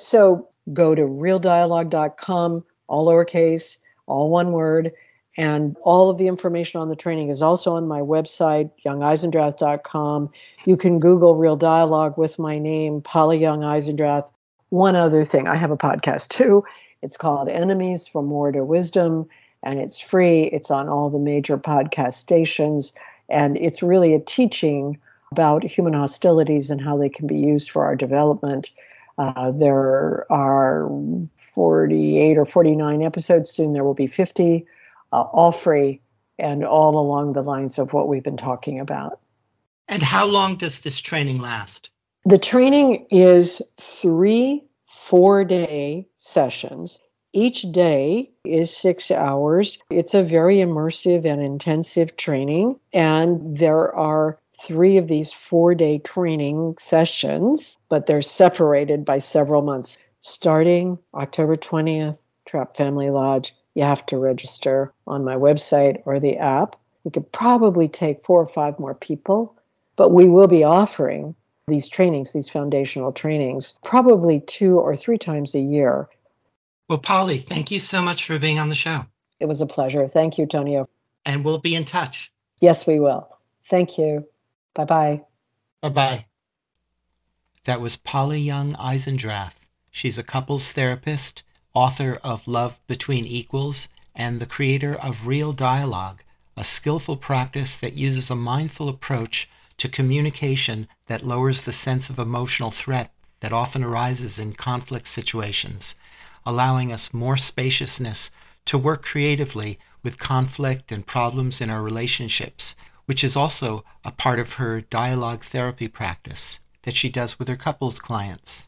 So, 0.00 0.48
go 0.72 0.96
to 0.96 1.02
realdialogue.com, 1.02 2.64
all 2.88 3.06
lowercase, 3.06 3.78
all 4.06 4.30
one 4.30 4.50
word, 4.50 4.92
And 5.36 5.76
all 5.82 6.08
of 6.08 6.18
the 6.18 6.28
information 6.28 6.80
on 6.80 6.88
the 6.88 6.96
training 6.96 7.28
is 7.28 7.42
also 7.42 7.74
on 7.76 7.86
my 7.86 8.00
website, 8.00 8.70
youngeisendrath.com. 8.84 10.30
You 10.64 10.76
can 10.76 10.98
Google 10.98 11.36
Real 11.36 11.56
Dialogue 11.56 12.16
with 12.16 12.38
my 12.38 12.58
name, 12.58 13.02
Polly 13.02 13.38
Young 13.38 13.60
Eisendrath. 13.60 14.30
One 14.70 14.96
other 14.96 15.24
thing, 15.24 15.46
I 15.46 15.56
have 15.56 15.70
a 15.70 15.76
podcast 15.76 16.28
too. 16.28 16.64
It's 17.02 17.16
called 17.16 17.48
Enemies 17.48 18.06
from 18.06 18.30
War 18.30 18.50
to 18.50 18.64
Wisdom, 18.64 19.28
and 19.62 19.78
it's 19.78 20.00
free. 20.00 20.44
It's 20.44 20.70
on 20.70 20.88
all 20.88 21.10
the 21.10 21.18
major 21.18 21.58
podcast 21.58 22.14
stations, 22.14 22.94
and 23.28 23.56
it's 23.58 23.82
really 23.82 24.14
a 24.14 24.20
teaching 24.20 24.98
about 25.32 25.64
human 25.64 25.92
hostilities 25.92 26.70
and 26.70 26.80
how 26.80 26.96
they 26.96 27.08
can 27.08 27.26
be 27.26 27.38
used 27.38 27.70
for 27.70 27.84
our 27.84 27.94
development. 27.94 28.70
Uh, 29.18 29.50
there 29.50 30.26
are 30.32 30.90
48 31.38 32.38
or 32.38 32.44
49 32.44 33.02
episodes. 33.02 33.50
Soon 33.50 33.72
there 33.72 33.84
will 33.84 33.94
be 33.94 34.06
50, 34.06 34.66
uh, 35.12 35.22
all 35.32 35.52
free 35.52 36.00
and 36.38 36.64
all 36.64 36.98
along 36.98 37.32
the 37.32 37.42
lines 37.42 37.78
of 37.78 37.92
what 37.92 38.08
we've 38.08 38.22
been 38.22 38.36
talking 38.36 38.78
about. 38.80 39.20
And 39.88 40.02
how 40.02 40.26
long 40.26 40.56
does 40.56 40.80
this 40.80 41.00
training 41.00 41.38
last? 41.38 41.90
The 42.24 42.38
training 42.38 43.06
is 43.10 43.62
three 43.78 44.64
four 45.06 45.44
day 45.44 46.04
sessions. 46.18 47.00
Each 47.32 47.62
day 47.70 48.30
is 48.44 48.76
six 48.76 49.10
hours. 49.10 49.78
It's 49.90 50.14
a 50.14 50.22
very 50.22 50.56
immersive 50.56 51.24
and 51.24 51.40
intensive 51.40 52.16
training. 52.16 52.80
And 52.92 53.56
there 53.56 53.94
are 53.94 54.38
three 54.58 54.96
of 54.96 55.06
these 55.06 55.32
four 55.32 55.74
day 55.74 55.98
training 55.98 56.74
sessions, 56.78 57.78
but 57.88 58.06
they're 58.06 58.22
separated 58.22 59.04
by 59.04 59.18
several 59.18 59.62
months. 59.62 59.96
Starting 60.22 60.98
October 61.14 61.54
20th, 61.54 62.18
Trapp 62.46 62.76
Family 62.76 63.10
Lodge, 63.10 63.54
you 63.76 63.84
have 63.84 64.06
to 64.06 64.18
register 64.18 64.90
on 65.06 65.22
my 65.22 65.36
website 65.36 66.00
or 66.06 66.18
the 66.18 66.38
app. 66.38 66.76
We 67.04 67.10
could 67.10 67.30
probably 67.30 67.88
take 67.88 68.24
four 68.24 68.40
or 68.40 68.46
five 68.46 68.80
more 68.80 68.94
people, 68.94 69.54
but 69.96 70.08
we 70.08 70.28
will 70.28 70.48
be 70.48 70.64
offering 70.64 71.34
these 71.68 71.86
trainings, 71.86 72.32
these 72.32 72.48
foundational 72.48 73.12
trainings, 73.12 73.74
probably 73.84 74.40
two 74.40 74.78
or 74.78 74.96
three 74.96 75.18
times 75.18 75.54
a 75.54 75.60
year. 75.60 76.08
Well, 76.88 76.98
Polly, 76.98 77.36
thank 77.36 77.70
you 77.70 77.78
so 77.78 78.00
much 78.00 78.24
for 78.24 78.38
being 78.38 78.58
on 78.58 78.70
the 78.70 78.74
show. 78.74 79.04
It 79.40 79.46
was 79.46 79.60
a 79.60 79.66
pleasure. 79.66 80.08
Thank 80.08 80.38
you, 80.38 80.46
Tonio. 80.46 80.86
And 81.26 81.44
we'll 81.44 81.58
be 81.58 81.74
in 81.74 81.84
touch. 81.84 82.32
Yes, 82.60 82.86
we 82.86 82.98
will. 82.98 83.28
Thank 83.64 83.98
you. 83.98 84.26
Bye 84.74 84.86
bye. 84.86 85.22
Bye 85.82 85.88
bye. 85.90 86.26
That 87.64 87.82
was 87.82 87.98
Polly 87.98 88.40
Young 88.40 88.74
Eisendrath. 88.74 89.52
She's 89.90 90.16
a 90.16 90.22
couples 90.22 90.72
therapist, 90.72 91.42
author 91.76 92.18
of 92.24 92.40
Love 92.46 92.72
Between 92.88 93.26
Equals, 93.26 93.88
and 94.14 94.40
the 94.40 94.46
creator 94.46 94.94
of 94.94 95.26
Real 95.26 95.52
Dialogue, 95.52 96.22
a 96.56 96.64
skillful 96.64 97.18
practice 97.18 97.76
that 97.82 97.92
uses 97.92 98.30
a 98.30 98.34
mindful 98.34 98.88
approach 98.88 99.46
to 99.76 99.90
communication 99.90 100.88
that 101.06 101.26
lowers 101.26 101.60
the 101.66 101.74
sense 101.74 102.08
of 102.08 102.18
emotional 102.18 102.70
threat 102.70 103.12
that 103.42 103.52
often 103.52 103.84
arises 103.84 104.38
in 104.38 104.54
conflict 104.54 105.06
situations, 105.06 105.94
allowing 106.46 106.94
us 106.94 107.12
more 107.12 107.36
spaciousness 107.36 108.30
to 108.64 108.78
work 108.78 109.02
creatively 109.02 109.78
with 110.02 110.18
conflict 110.18 110.90
and 110.90 111.06
problems 111.06 111.60
in 111.60 111.68
our 111.68 111.82
relationships, 111.82 112.74
which 113.04 113.22
is 113.22 113.36
also 113.36 113.84
a 114.02 114.10
part 114.10 114.38
of 114.38 114.54
her 114.54 114.80
dialogue 114.80 115.44
therapy 115.52 115.88
practice 115.88 116.58
that 116.84 116.96
she 116.96 117.10
does 117.10 117.38
with 117.38 117.48
her 117.48 117.56
couples 117.56 117.98
clients. 117.98 118.62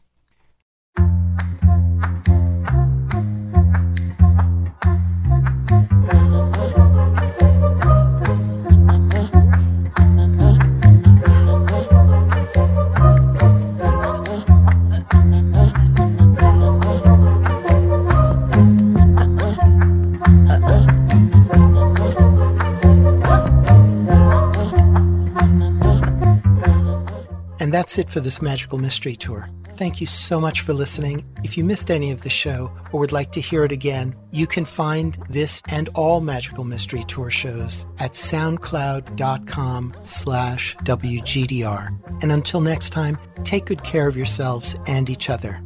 And 27.69 27.73
that's 27.75 27.99
it 27.99 28.09
for 28.09 28.19
this 28.19 28.41
Magical 28.41 28.79
Mystery 28.79 29.15
Tour. 29.15 29.47
Thank 29.75 30.01
you 30.01 30.07
so 30.07 30.39
much 30.39 30.61
for 30.61 30.73
listening. 30.73 31.23
If 31.43 31.55
you 31.55 31.63
missed 31.63 31.91
any 31.91 32.09
of 32.09 32.23
the 32.23 32.29
show 32.29 32.75
or 32.91 32.99
would 32.99 33.11
like 33.11 33.31
to 33.33 33.41
hear 33.41 33.63
it 33.63 33.71
again, 33.71 34.15
you 34.31 34.47
can 34.47 34.65
find 34.65 35.13
this 35.29 35.61
and 35.69 35.87
all 35.89 36.19
Magical 36.19 36.63
Mystery 36.63 37.03
Tour 37.03 37.29
shows 37.29 37.85
at 37.99 38.13
soundcloud.com 38.13 39.93
slash 40.01 40.75
WGDR. 40.77 42.23
And 42.23 42.31
until 42.31 42.61
next 42.61 42.89
time, 42.89 43.19
take 43.43 43.67
good 43.67 43.83
care 43.83 44.07
of 44.07 44.17
yourselves 44.17 44.75
and 44.87 45.07
each 45.07 45.29
other. 45.29 45.61